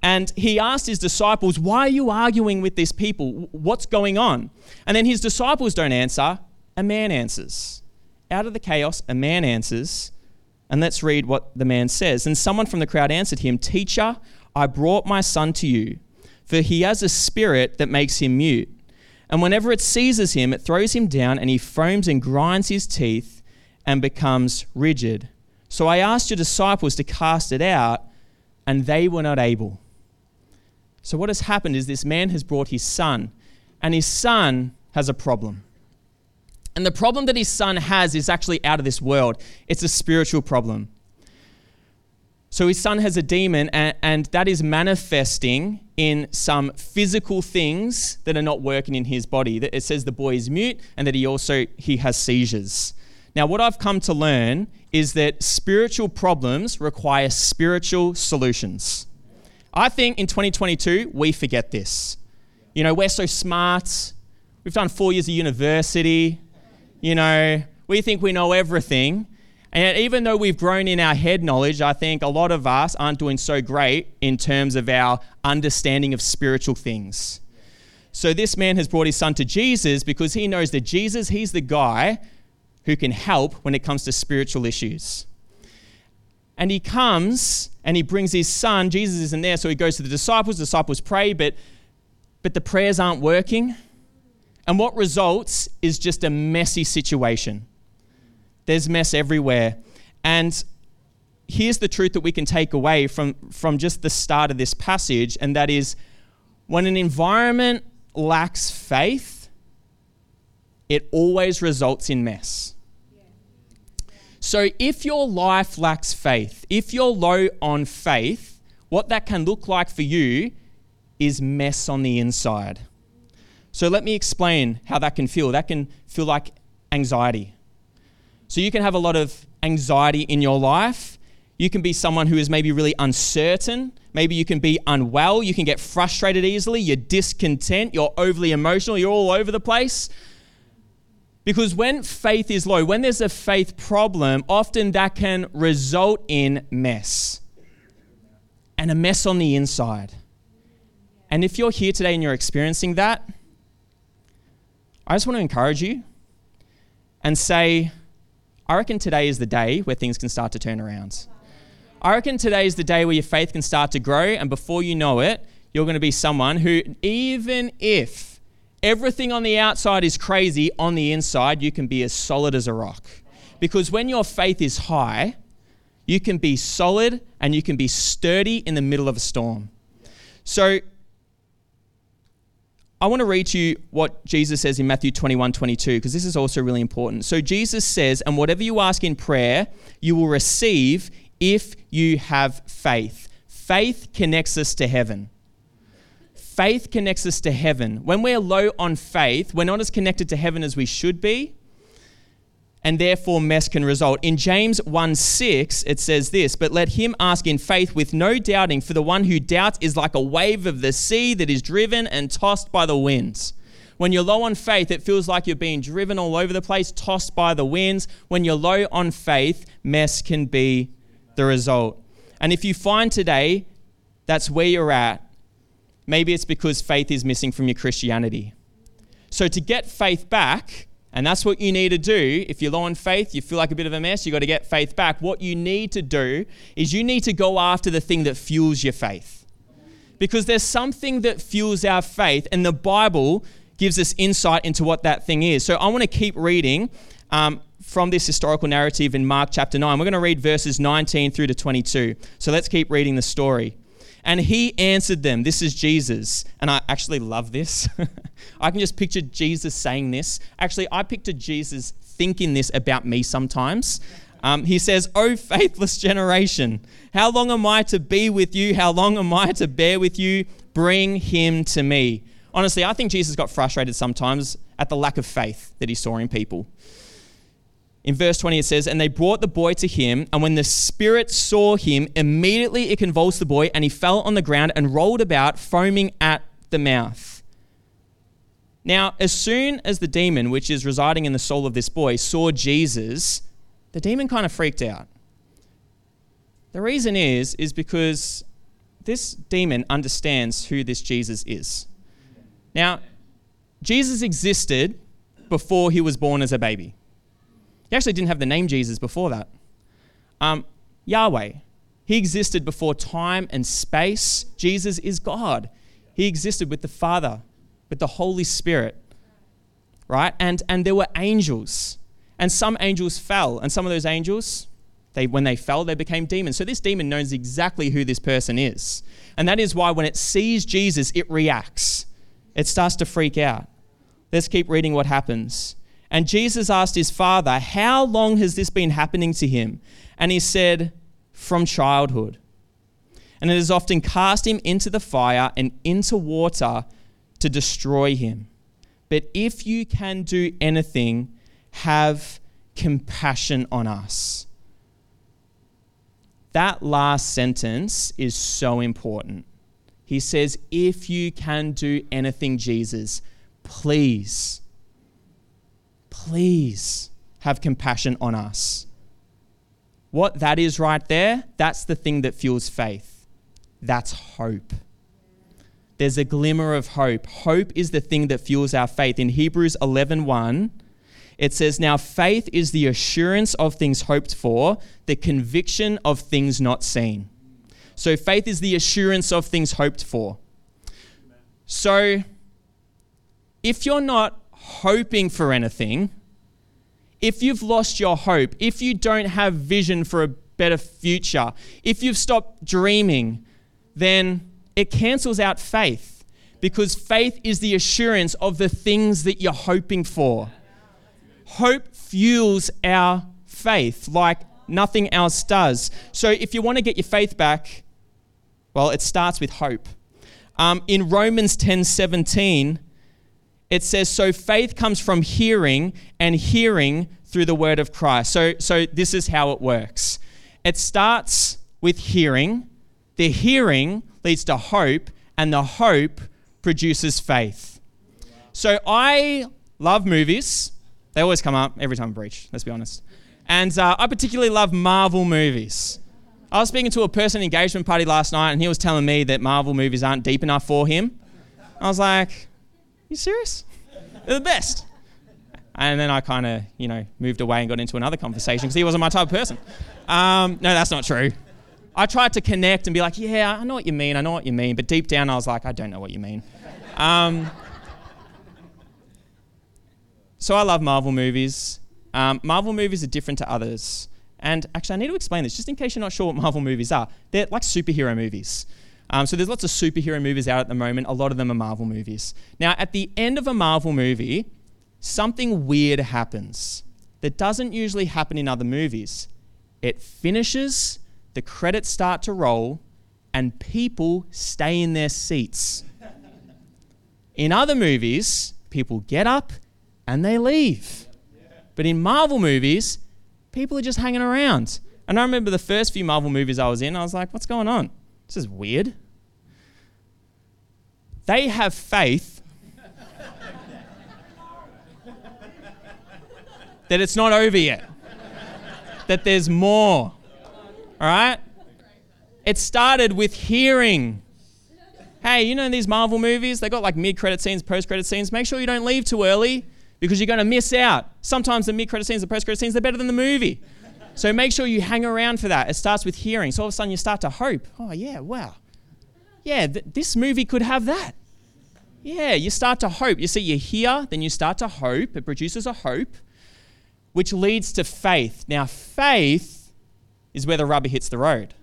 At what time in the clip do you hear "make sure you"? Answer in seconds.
528.32-528.66, 534.34-534.82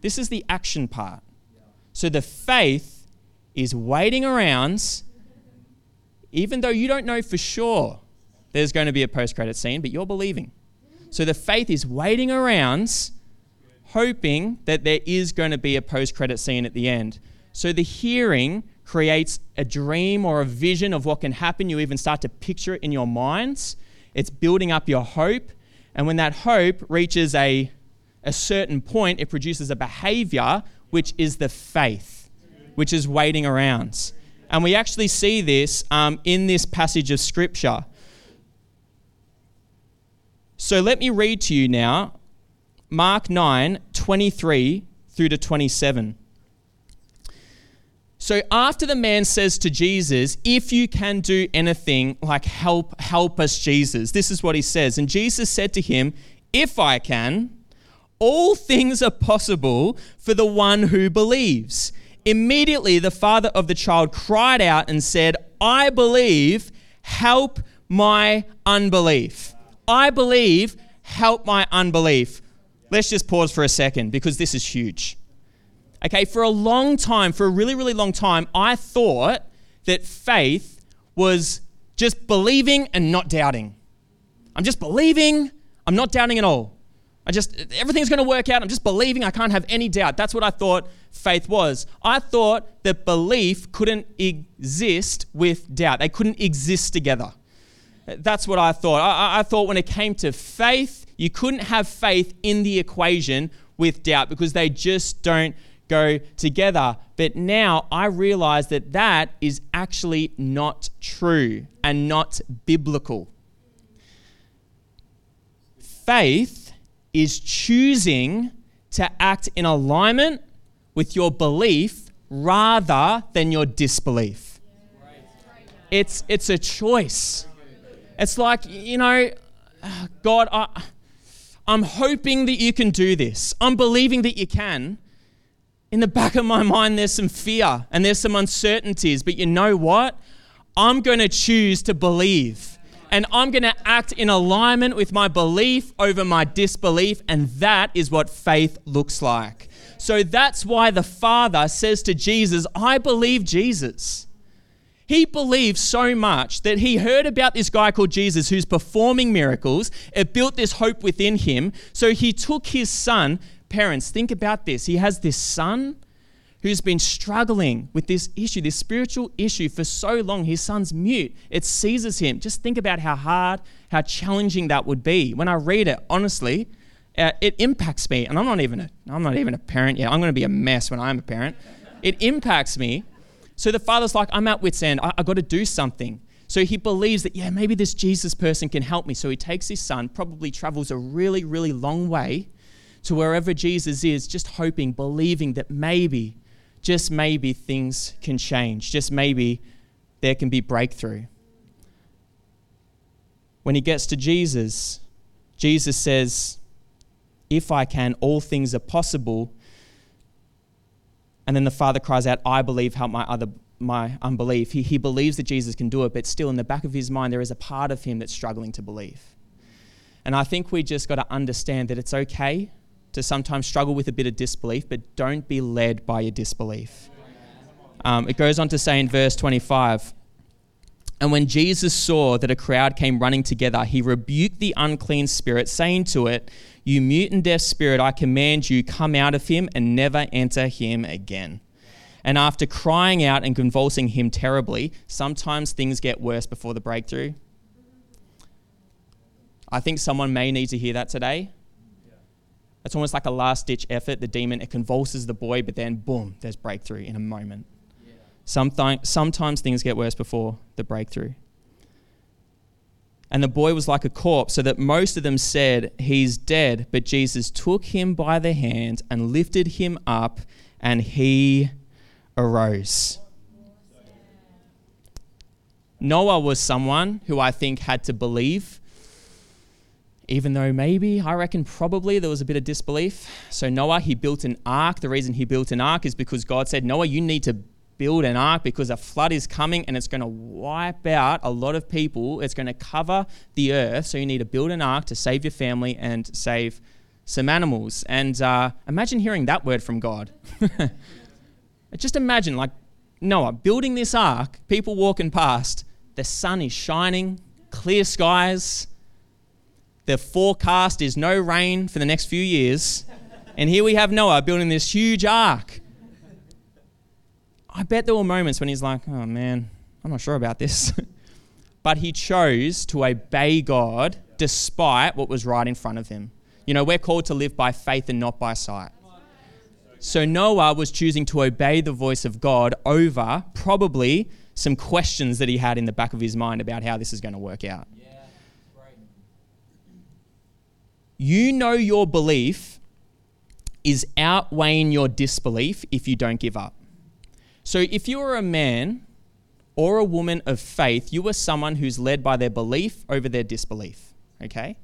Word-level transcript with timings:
This 0.00 0.18
is 0.18 0.28
the 0.28 0.44
action 0.48 0.88
part. 0.88 1.22
So 1.92 2.08
the 2.08 2.22
faith 2.22 3.06
is 3.54 3.74
waiting 3.74 4.24
around, 4.24 5.02
even 6.30 6.60
though 6.60 6.68
you 6.68 6.86
don't 6.86 7.06
know 7.06 7.22
for 7.22 7.38
sure 7.38 8.00
there's 8.52 8.72
going 8.72 8.86
to 8.86 8.92
be 8.92 9.02
a 9.02 9.08
post 9.08 9.34
credit 9.34 9.56
scene, 9.56 9.80
but 9.80 9.90
you're 9.90 10.06
believing. 10.06 10.52
So 11.10 11.24
the 11.24 11.34
faith 11.34 11.70
is 11.70 11.86
waiting 11.86 12.30
around, 12.30 13.10
hoping 13.88 14.58
that 14.66 14.84
there 14.84 15.00
is 15.06 15.32
going 15.32 15.50
to 15.50 15.58
be 15.58 15.76
a 15.76 15.82
post 15.82 16.14
credit 16.14 16.38
scene 16.38 16.66
at 16.66 16.74
the 16.74 16.88
end. 16.88 17.18
So 17.52 17.72
the 17.72 17.82
hearing 17.82 18.64
creates 18.84 19.40
a 19.56 19.64
dream 19.64 20.24
or 20.24 20.40
a 20.40 20.44
vision 20.44 20.92
of 20.92 21.04
what 21.04 21.22
can 21.22 21.32
happen. 21.32 21.70
You 21.70 21.78
even 21.78 21.96
start 21.96 22.20
to 22.22 22.28
picture 22.28 22.74
it 22.74 22.82
in 22.82 22.92
your 22.92 23.06
minds. 23.06 23.76
It's 24.14 24.30
building 24.30 24.70
up 24.70 24.88
your 24.88 25.04
hope. 25.04 25.50
And 25.94 26.06
when 26.06 26.16
that 26.16 26.34
hope 26.34 26.84
reaches 26.88 27.34
a, 27.34 27.70
a 28.22 28.32
certain 28.32 28.80
point, 28.80 29.20
it 29.20 29.30
produces 29.30 29.70
a 29.70 29.76
behavior 29.76 30.62
which 30.90 31.14
is 31.18 31.36
the 31.36 31.48
faith, 31.48 32.30
which 32.74 32.92
is 32.92 33.08
waiting 33.08 33.46
around. 33.46 34.12
And 34.50 34.62
we 34.62 34.74
actually 34.74 35.08
see 35.08 35.40
this 35.40 35.84
um, 35.90 36.20
in 36.24 36.46
this 36.46 36.64
passage 36.64 37.10
of 37.10 37.20
Scripture. 37.20 37.84
So 40.56 40.80
let 40.80 40.98
me 40.98 41.10
read 41.10 41.40
to 41.42 41.54
you 41.54 41.68
now 41.68 42.18
Mark 42.90 43.28
9 43.28 43.78
23 43.92 44.84
through 45.10 45.28
to 45.28 45.38
27. 45.38 46.14
So 48.18 48.42
after 48.50 48.86
the 48.86 48.96
man 48.96 49.24
says 49.24 49.58
to 49.58 49.70
Jesus, 49.70 50.38
"If 50.42 50.72
you 50.72 50.88
can 50.88 51.20
do 51.20 51.48
anything, 51.54 52.16
like 52.22 52.46
help 52.46 53.00
help 53.00 53.38
us, 53.38 53.58
Jesus." 53.58 54.12
This 54.12 54.30
is 54.30 54.42
what 54.42 54.54
he 54.54 54.62
says. 54.62 54.98
And 54.98 55.08
Jesus 55.08 55.50
said 55.50 55.72
to 55.74 55.80
him, 55.80 56.14
"If 56.52 56.78
I 56.78 56.98
can, 56.98 57.50
all 58.18 58.54
things 58.54 59.02
are 59.02 59.10
possible 59.10 59.98
for 60.18 60.34
the 60.34 60.46
one 60.46 60.84
who 60.84 61.10
believes." 61.10 61.92
Immediately 62.24 62.98
the 62.98 63.10
father 63.10 63.50
of 63.50 63.68
the 63.68 63.74
child 63.74 64.12
cried 64.12 64.60
out 64.60 64.90
and 64.90 65.04
said, 65.04 65.36
"I 65.60 65.90
believe, 65.90 66.72
help 67.02 67.60
my 67.88 68.44
unbelief." 68.66 69.54
I 69.86 70.10
believe, 70.10 70.76
help 71.02 71.46
my 71.46 71.66
unbelief. 71.70 72.42
Let's 72.90 73.10
just 73.10 73.28
pause 73.28 73.52
for 73.52 73.64
a 73.64 73.68
second 73.68 74.10
because 74.10 74.38
this 74.38 74.54
is 74.54 74.64
huge. 74.64 75.18
Okay, 76.04 76.24
for 76.24 76.42
a 76.42 76.48
long 76.48 76.96
time, 76.96 77.32
for 77.32 77.46
a 77.46 77.50
really, 77.50 77.74
really 77.74 77.94
long 77.94 78.12
time, 78.12 78.46
I 78.54 78.76
thought 78.76 79.42
that 79.84 80.04
faith 80.04 80.84
was 81.14 81.60
just 81.96 82.26
believing 82.26 82.88
and 82.94 83.10
not 83.10 83.28
doubting. 83.28 83.74
I'm 84.54 84.64
just 84.64 84.78
believing, 84.78 85.50
I'm 85.86 85.96
not 85.96 86.12
doubting 86.12 86.38
at 86.38 86.44
all. 86.44 86.78
I 87.26 87.30
just, 87.30 87.54
everything's 87.74 88.08
going 88.08 88.18
to 88.18 88.28
work 88.28 88.48
out. 88.48 88.62
I'm 88.62 88.68
just 88.68 88.84
believing. 88.84 89.22
I 89.22 89.30
can't 89.30 89.52
have 89.52 89.66
any 89.68 89.88
doubt. 89.88 90.16
That's 90.16 90.32
what 90.32 90.42
I 90.42 90.50
thought 90.50 90.88
faith 91.10 91.48
was. 91.48 91.86
I 92.02 92.20
thought 92.20 92.82
that 92.84 93.04
belief 93.04 93.70
couldn't 93.70 94.06
exist 94.18 95.26
with 95.34 95.74
doubt, 95.74 95.98
they 95.98 96.08
couldn't 96.08 96.40
exist 96.40 96.92
together. 96.92 97.32
That's 98.06 98.48
what 98.48 98.58
I 98.58 98.72
thought. 98.72 99.02
I, 99.02 99.40
I, 99.40 99.42
thought 99.42 99.68
when 99.68 99.76
it 99.76 99.84
came 99.84 100.14
to 100.16 100.32
faith, 100.32 101.04
you 101.18 101.28
couldn't 101.28 101.64
have 101.64 101.86
faith 101.86 102.32
in 102.42 102.62
the 102.62 102.78
equation 102.78 103.50
with 103.76 104.02
doubt 104.02 104.30
because 104.30 104.54
they 104.54 104.70
just 104.70 105.22
don't 105.22 105.54
go 105.88 106.18
together. 106.36 106.96
But 107.16 107.34
now 107.34 107.86
I 107.90 108.06
realize 108.06 108.68
that 108.68 108.92
that 108.92 109.30
is 109.40 109.60
actually 109.74 110.32
not 110.38 110.88
true 111.00 111.66
and 111.82 112.08
not 112.08 112.40
biblical. 112.66 113.28
Faith 115.80 116.72
is 117.12 117.40
choosing 117.40 118.52
to 118.92 119.10
act 119.20 119.48
in 119.56 119.64
alignment 119.64 120.42
with 120.94 121.16
your 121.16 121.30
belief 121.30 122.10
rather 122.30 123.24
than 123.32 123.50
your 123.50 123.66
disbelief. 123.66 124.60
It's, 125.90 126.22
it's 126.28 126.48
a 126.50 126.58
choice. 126.58 127.46
It's 128.18 128.38
like, 128.38 128.60
you 128.66 128.98
know, 128.98 129.30
God, 130.22 130.48
I, 130.52 130.68
I'm 131.68 131.84
hoping 131.84 132.46
that 132.46 132.54
you 132.54 132.72
can 132.72 132.90
do 132.90 133.14
this. 133.14 133.54
I'm 133.60 133.76
believing 133.76 134.22
that 134.22 134.36
you 134.36 134.46
can 134.46 134.98
in 135.90 136.00
the 136.00 136.08
back 136.08 136.34
of 136.34 136.44
my 136.44 136.62
mind, 136.62 136.98
there's 136.98 137.14
some 137.14 137.28
fear 137.28 137.86
and 137.90 138.04
there's 138.04 138.18
some 138.18 138.36
uncertainties, 138.36 139.22
but 139.22 139.38
you 139.38 139.46
know 139.46 139.76
what? 139.76 140.18
I'm 140.76 141.00
going 141.00 141.18
to 141.18 141.28
choose 141.28 141.82
to 141.84 141.94
believe. 141.94 142.78
And 143.10 143.24
I'm 143.32 143.50
going 143.50 143.62
to 143.62 143.74
act 143.86 144.12
in 144.12 144.28
alignment 144.28 144.94
with 144.94 145.12
my 145.12 145.28
belief 145.28 145.94
over 145.98 146.26
my 146.26 146.44
disbelief. 146.44 147.22
And 147.26 147.48
that 147.52 147.90
is 147.94 148.10
what 148.10 148.28
faith 148.28 148.76
looks 148.84 149.22
like. 149.22 149.68
So 149.96 150.22
that's 150.22 150.66
why 150.66 150.90
the 150.90 151.02
Father 151.02 151.68
says 151.68 152.02
to 152.02 152.14
Jesus, 152.14 152.66
I 152.74 152.98
believe 152.98 153.44
Jesus. 153.44 154.27
He 155.08 155.24
believed 155.24 155.78
so 155.78 156.14
much 156.14 156.60
that 156.62 156.78
he 156.78 156.98
heard 156.98 157.24
about 157.24 157.54
this 157.54 157.70
guy 157.70 157.90
called 157.90 158.10
Jesus 158.10 158.50
who's 158.50 158.66
performing 158.66 159.32
miracles. 159.32 159.90
It 160.12 160.34
built 160.34 160.56
this 160.56 160.72
hope 160.72 161.02
within 161.02 161.36
him. 161.36 161.72
So 161.94 162.12
he 162.12 162.34
took 162.34 162.66
his 162.66 162.90
son, 162.90 163.40
Parents, 163.70 164.10
think 164.10 164.30
about 164.30 164.66
this. 164.66 164.84
He 164.86 164.96
has 164.96 165.20
this 165.20 165.36
son 165.36 165.96
who's 166.62 166.82
been 166.82 166.98
struggling 166.98 167.88
with 167.94 168.06
this 168.06 168.28
issue, 168.36 168.60
this 168.60 168.76
spiritual 168.76 169.30
issue 169.38 169.70
for 169.70 169.84
so 169.84 170.16
long. 170.16 170.44
His 170.44 170.60
son's 170.60 170.92
mute. 170.92 171.34
It 171.48 171.64
seizes 171.64 172.18
him. 172.18 172.38
Just 172.38 172.62
think 172.62 172.76
about 172.76 172.98
how 172.98 173.16
hard, 173.16 173.60
how 173.90 174.02
challenging 174.02 174.68
that 174.68 174.84
would 174.84 175.02
be. 175.02 175.32
When 175.32 175.48
I 175.48 175.54
read 175.54 175.88
it, 175.88 175.98
honestly, 176.10 176.68
uh, 177.16 177.32
it 177.40 177.54
impacts 177.58 178.10
me. 178.10 178.26
And 178.26 178.38
I'm 178.38 178.44
not 178.44 178.60
even 178.60 178.80
a, 178.80 178.90
I'm 179.08 179.22
not 179.22 179.36
even 179.36 179.54
a 179.54 179.58
parent 179.58 179.98
yet. 179.98 180.10
I'm 180.10 180.20
going 180.20 180.30
to 180.30 180.34
be 180.34 180.44
a 180.44 180.48
mess 180.48 180.90
when 180.90 181.00
I'm 181.00 181.18
a 181.18 181.22
parent. 181.22 181.56
It 182.02 182.22
impacts 182.22 182.76
me. 182.76 183.04
So 183.58 183.72
the 183.72 183.80
father's 183.80 184.14
like, 184.14 184.28
I'm 184.32 184.46
at 184.46 184.62
wit's 184.62 184.84
end. 184.84 185.00
I, 185.02 185.12
I 185.18 185.24
got 185.24 185.34
to 185.34 185.42
do 185.42 185.64
something. 185.64 186.20
So 186.46 186.64
he 186.64 186.76
believes 186.76 187.24
that, 187.24 187.34
yeah, 187.34 187.50
maybe 187.50 187.74
this 187.74 187.92
Jesus 187.92 188.32
person 188.32 188.68
can 188.68 188.84
help 188.84 189.04
me. 189.04 189.14
So 189.14 189.28
he 189.28 189.36
takes 189.36 189.66
his 189.66 189.80
son, 189.80 190.08
probably 190.08 190.52
travels 190.52 190.92
a 190.92 190.96
really, 190.96 191.44
really 191.44 191.72
long 191.72 192.08
way 192.08 192.48
to 193.02 193.16
wherever 193.16 193.52
Jesus 193.52 194.04
is, 194.04 194.28
just 194.28 194.46
hoping, 194.46 194.92
believing 194.92 195.54
that 195.54 195.70
maybe, 195.70 196.36
just 196.82 197.10
maybe 197.10 197.52
things 197.52 198.14
can 198.22 198.38
change. 198.38 198.92
Just 198.92 199.10
maybe 199.10 199.60
there 200.20 200.36
can 200.36 200.50
be 200.50 200.60
breakthrough. 200.60 201.24
When 203.64 203.74
he 203.74 203.80
gets 203.80 204.06
to 204.06 204.16
Jesus, 204.16 205.00
Jesus 205.56 205.96
says, 205.96 206.58
If 207.50 207.72
I 207.72 207.84
can, 207.84 208.14
all 208.20 208.40
things 208.40 208.72
are 208.72 208.78
possible. 208.78 209.52
And 211.48 211.56
then 211.56 211.64
the 211.64 211.70
father 211.70 211.98
cries 211.98 212.26
out, 212.26 212.40
I 212.44 212.60
believe, 212.60 212.94
help 212.94 213.10
my 213.10 213.22
other 213.22 213.46
my 213.78 214.18
unbelief. 214.20 214.72
He, 214.72 214.82
he 214.82 214.98
believes 214.98 215.38
that 215.38 215.44
Jesus 215.44 215.74
can 215.74 215.88
do 215.88 216.04
it, 216.04 216.12
but 216.12 216.26
still 216.26 216.50
in 216.50 216.56
the 216.56 216.64
back 216.64 216.84
of 216.84 216.92
his 216.92 217.10
mind, 217.10 217.32
there 217.32 217.40
is 217.40 217.50
a 217.50 217.56
part 217.56 217.90
of 217.90 218.04
him 218.04 218.18
that's 218.18 218.34
struggling 218.34 218.70
to 218.72 218.82
believe. 218.82 219.22
And 220.26 220.36
I 220.36 220.44
think 220.44 220.72
we 220.72 220.82
just 220.82 221.08
got 221.08 221.14
to 221.14 221.26
understand 221.30 221.88
that 221.88 221.96
it's 221.96 222.12
okay 222.12 222.70
to 223.12 223.22
sometimes 223.22 223.66
struggle 223.66 223.94
with 223.94 224.08
a 224.08 224.12
bit 224.12 224.26
of 224.26 224.36
disbelief, 224.36 224.90
but 224.90 225.16
don't 225.16 225.48
be 225.48 225.62
led 225.62 226.04
by 226.04 226.20
your 226.20 226.32
disbelief. 226.32 227.08
Um, 228.04 228.28
it 228.28 228.36
goes 228.36 228.58
on 228.58 228.68
to 228.68 228.78
say 228.78 229.00
in 229.00 229.08
verse 229.08 229.34
25, 229.34 230.12
and 231.20 231.32
when 231.32 231.46
Jesus 231.46 231.92
saw 231.92 232.38
that 232.38 232.50
a 232.50 232.56
crowd 232.56 232.94
came 232.94 233.18
running 233.18 233.42
together, 233.42 233.84
he 233.84 234.02
rebuked 234.02 234.60
the 234.60 234.72
unclean 234.76 235.26
spirit, 235.26 235.68
saying 235.68 236.04
to 236.04 236.28
it, 236.28 236.50
You 236.84 237.00
mute 237.00 237.32
and 237.32 237.42
deaf 237.42 237.60
spirit, 237.60 238.00
I 238.00 238.12
command 238.12 238.70
you, 238.70 238.84
come 238.84 239.16
out 239.16 239.34
of 239.34 239.48
him 239.48 239.68
and 239.74 239.96
never 239.96 240.26
enter 240.32 240.68
him 240.68 241.04
again. 241.04 241.60
And 242.22 242.38
after 242.38 242.66
crying 242.66 243.24
out 243.24 243.44
and 243.44 243.56
convulsing 243.56 244.08
him 244.08 244.30
terribly, 244.30 244.92
sometimes 245.06 245.72
things 245.72 245.98
get 245.98 246.20
worse 246.20 246.46
before 246.46 246.74
the 246.74 246.80
breakthrough. 246.80 247.34
I 249.70 249.80
think 249.80 249.98
someone 249.98 250.32
may 250.32 250.52
need 250.52 250.68
to 250.68 250.78
hear 250.78 250.92
that 250.92 251.08
today. 251.08 251.52
It's 252.84 252.94
almost 252.94 253.12
like 253.12 253.26
a 253.26 253.30
last 253.30 253.66
ditch 253.66 253.86
effort. 253.90 254.20
The 254.20 254.28
demon, 254.28 254.60
it 254.60 254.70
convulses 254.70 255.26
the 255.26 255.34
boy, 255.34 255.62
but 255.62 255.74
then 255.74 255.96
boom, 255.96 256.36
there's 256.40 256.56
breakthrough 256.56 257.02
in 257.02 257.16
a 257.16 257.20
moment. 257.20 257.66
Sometimes 258.48 259.60
things 259.60 259.82
get 259.82 259.96
worse 259.96 260.14
before 260.14 260.58
the 260.76 260.84
breakthrough. 260.84 261.34
And 263.30 263.42
the 263.42 263.48
boy 263.48 263.74
was 263.74 263.86
like 263.86 264.06
a 264.06 264.08
corpse, 264.08 264.54
so 264.54 264.62
that 264.62 264.78
most 264.78 265.18
of 265.18 265.22
them 265.22 265.36
said, 265.36 265.92
He's 265.98 266.38
dead. 266.38 266.86
But 266.90 267.04
Jesus 267.04 267.50
took 267.50 267.84
him 267.84 268.14
by 268.14 268.38
the 268.38 268.54
hand 268.54 269.02
and 269.10 269.32
lifted 269.32 269.66
him 269.66 269.98
up, 270.06 270.40
and 270.80 271.02
he 271.02 271.70
arose. 272.38 273.18
Noah 276.00 276.40
was 276.40 276.58
someone 276.58 277.20
who 277.26 277.38
I 277.38 277.50
think 277.50 277.80
had 277.80 278.04
to 278.04 278.12
believe 278.12 278.80
even 280.28 280.52
though 280.52 280.74
maybe, 280.74 281.20
I 281.22 281.32
reckon 281.34 281.64
probably 281.64 282.18
there 282.18 282.28
was 282.28 282.42
a 282.42 282.44
bit 282.44 282.56
of 282.56 282.62
disbelief. 282.62 283.46
So 283.48 283.70
Noah, 283.70 284.00
he 284.00 284.14
built 284.14 284.44
an 284.44 284.58
ark. 284.66 285.00
The 285.00 285.08
reason 285.08 285.32
he 285.32 285.46
built 285.46 285.72
an 285.72 285.80
ark 285.80 286.04
is 286.04 286.14
because 286.14 286.44
God 286.44 286.68
said, 286.68 286.84
Noah, 286.84 287.06
you 287.06 287.22
need 287.22 287.42
to 287.44 287.56
build 287.98 288.24
an 288.24 288.36
ark 288.36 288.62
because 288.62 288.90
a 288.90 288.96
flood 288.96 289.32
is 289.32 289.46
coming 289.46 289.84
and 289.86 289.96
it's 289.96 290.08
going 290.08 290.20
to 290.20 290.26
wipe 290.26 291.06
out 291.06 291.40
a 291.42 291.50
lot 291.50 291.74
of 291.74 291.88
people. 291.88 292.40
It's 292.40 292.54
going 292.54 292.66
to 292.66 292.72
cover 292.72 293.26
the 293.54 293.72
earth. 293.72 294.06
So 294.06 294.16
you 294.16 294.24
need 294.24 294.38
to 294.38 294.44
build 294.44 294.70
an 294.70 294.80
ark 294.80 295.04
to 295.06 295.14
save 295.14 295.44
your 295.44 295.50
family 295.50 295.96
and 295.96 296.34
save 296.34 296.80
some 297.24 297.48
animals. 297.48 298.04
And 298.08 298.40
uh, 298.40 298.70
imagine 298.86 299.18
hearing 299.18 299.46
that 299.46 299.64
word 299.64 299.82
from 299.82 300.00
God. 300.00 300.32
Just 301.96 302.16
imagine, 302.16 302.56
like 302.56 302.70
Noah 303.20 303.52
building 303.52 303.94
this 303.94 304.14
ark, 304.14 304.60
people 304.68 304.94
walking 304.94 305.30
past, 305.30 305.84
the 306.14 306.24
sun 306.24 306.62
is 306.62 306.72
shining, 306.72 307.40
clear 307.70 308.04
skies, 308.04 308.86
the 310.06 310.16
forecast 310.16 311.02
is 311.02 311.16
no 311.16 311.38
rain 311.38 311.88
for 311.88 311.98
the 311.98 312.06
next 312.06 312.26
few 312.26 312.42
years. 312.42 313.04
And 313.56 313.68
here 313.68 313.84
we 313.84 313.94
have 313.96 314.12
Noah 314.12 314.40
building 314.40 314.68
this 314.68 314.94
huge 314.94 315.24
ark. 315.24 315.80
I 317.78 317.84
bet 317.84 318.06
there 318.06 318.14
were 318.16 318.24
moments 318.24 318.58
when 318.58 318.68
he's 318.68 318.82
like, 318.82 319.02
oh 319.06 319.24
man, 319.24 319.70
I'm 320.02 320.10
not 320.10 320.20
sure 320.20 320.34
about 320.34 320.58
this. 320.58 320.92
but 321.84 321.98
he 321.98 322.10
chose 322.10 322.84
to 322.86 323.04
obey 323.04 323.62
God 323.62 324.16
despite 324.36 325.14
what 325.14 325.28
was 325.28 325.46
right 325.46 325.66
in 325.66 325.76
front 325.76 325.96
of 325.96 326.08
him. 326.08 326.32
You 326.66 326.74
know, 326.74 326.82
we're 326.82 326.98
called 326.98 327.26
to 327.26 327.34
live 327.34 327.56
by 327.56 327.70
faith 327.70 328.08
and 328.08 328.18
not 328.18 328.40
by 328.40 328.54
sight. 328.54 328.90
So 330.00 330.24
Noah 330.24 330.74
was 330.74 330.90
choosing 330.90 331.24
to 331.26 331.44
obey 331.44 331.80
the 331.80 331.92
voice 331.92 332.24
of 332.24 332.40
God 332.40 332.74
over 332.84 333.44
probably 333.54 334.28
some 334.54 334.74
questions 334.74 335.38
that 335.38 335.48
he 335.48 335.58
had 335.58 335.78
in 335.78 335.84
the 335.84 335.92
back 335.92 336.12
of 336.12 336.20
his 336.20 336.34
mind 336.34 336.60
about 336.60 336.82
how 336.82 336.96
this 336.96 337.12
is 337.12 337.20
going 337.20 337.32
to 337.32 337.38
work 337.38 337.62
out. 337.62 337.86
You 341.16 341.52
know 341.52 341.74
your 341.74 342.08
belief 342.08 342.80
is 343.84 344.04
outweighing 344.16 344.90
your 344.90 345.06
disbelief 345.06 345.84
if 345.92 346.08
you 346.08 346.16
don't 346.16 346.40
give 346.40 346.56
up. 346.56 346.74
So 347.68 347.84
if 347.90 348.08
you 348.08 348.18
are 348.20 348.34
a 348.34 348.40
man 348.40 349.04
or 349.76 349.98
a 349.98 350.04
woman 350.04 350.40
of 350.46 350.58
faith, 350.58 351.12
you 351.12 351.28
are 351.28 351.34
someone 351.34 351.76
who's 351.76 351.98
led 351.98 352.22
by 352.22 352.38
their 352.38 352.48
belief 352.48 353.04
over 353.10 353.28
their 353.28 353.42
disbelief. 353.42 354.14
Okay? 354.42 354.78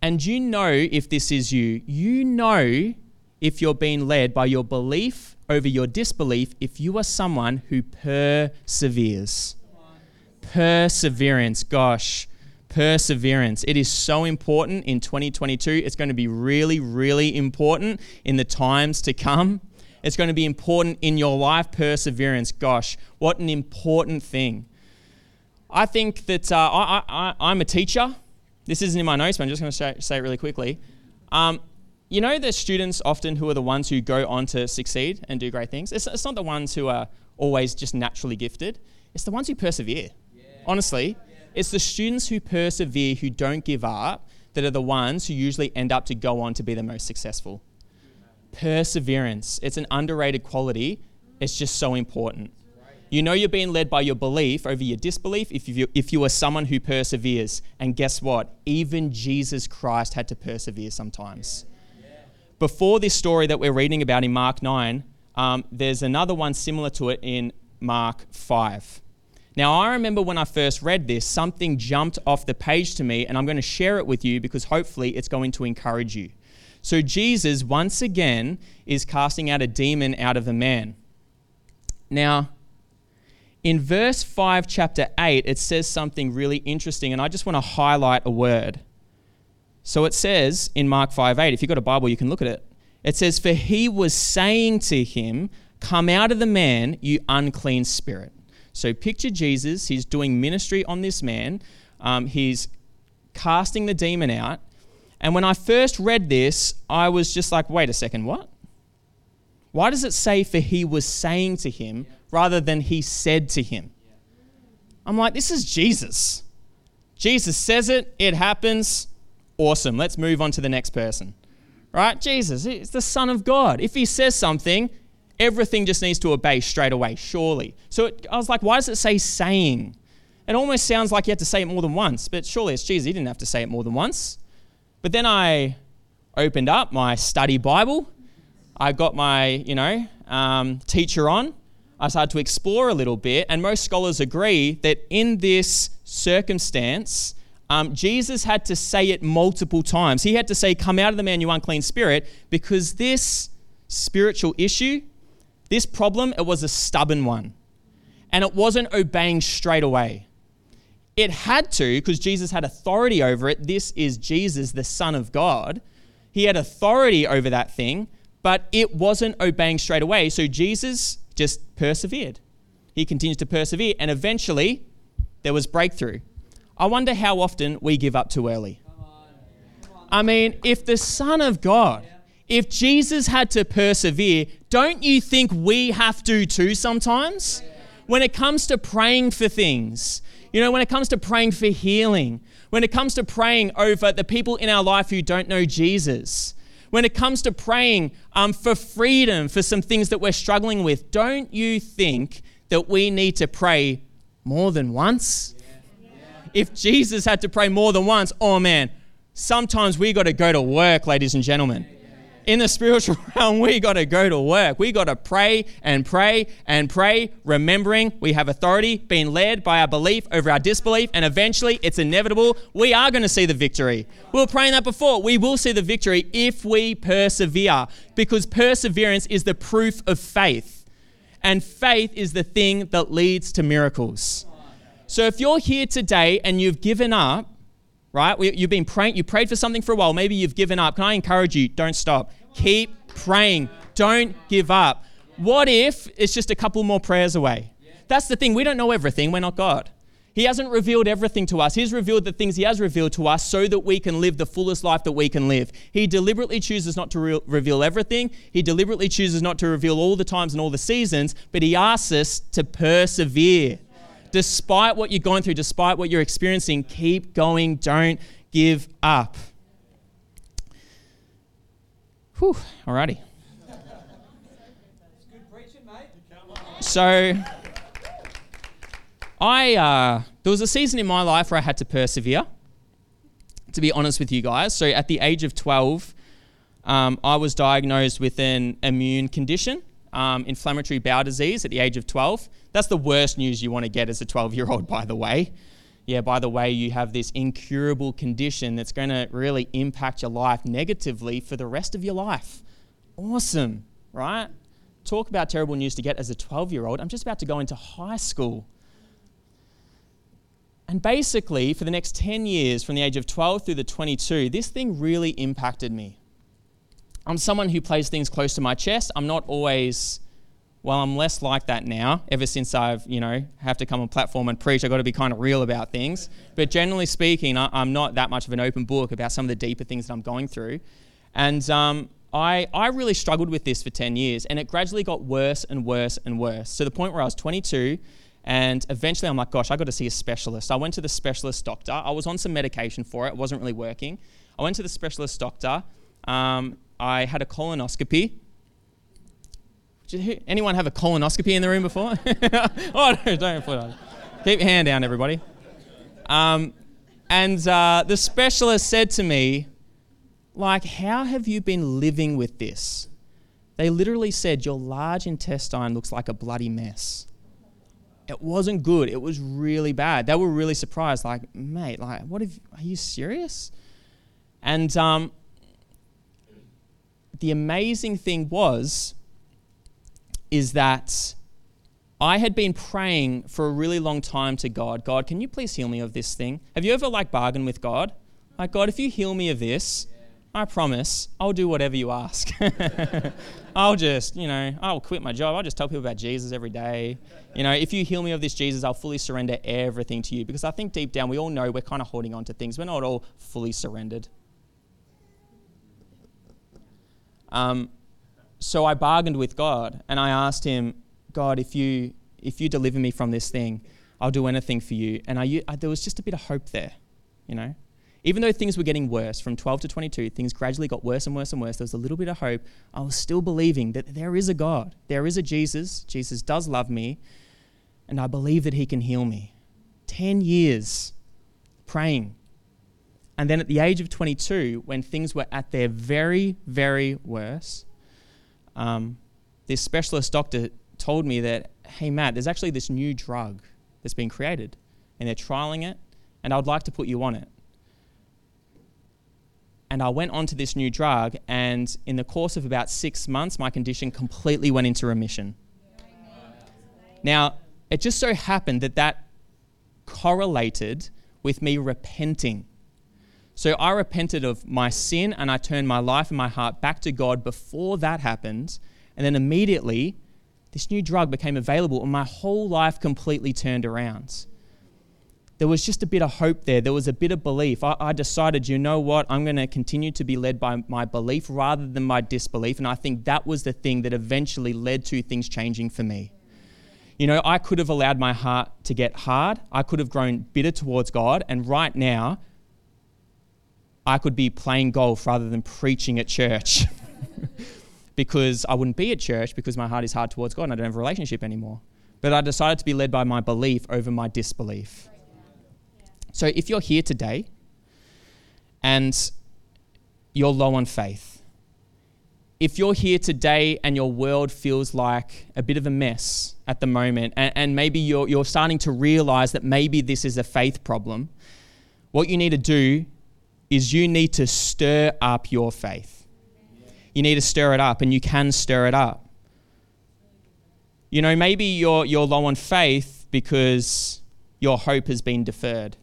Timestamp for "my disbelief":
482.04-482.78, 504.10-505.08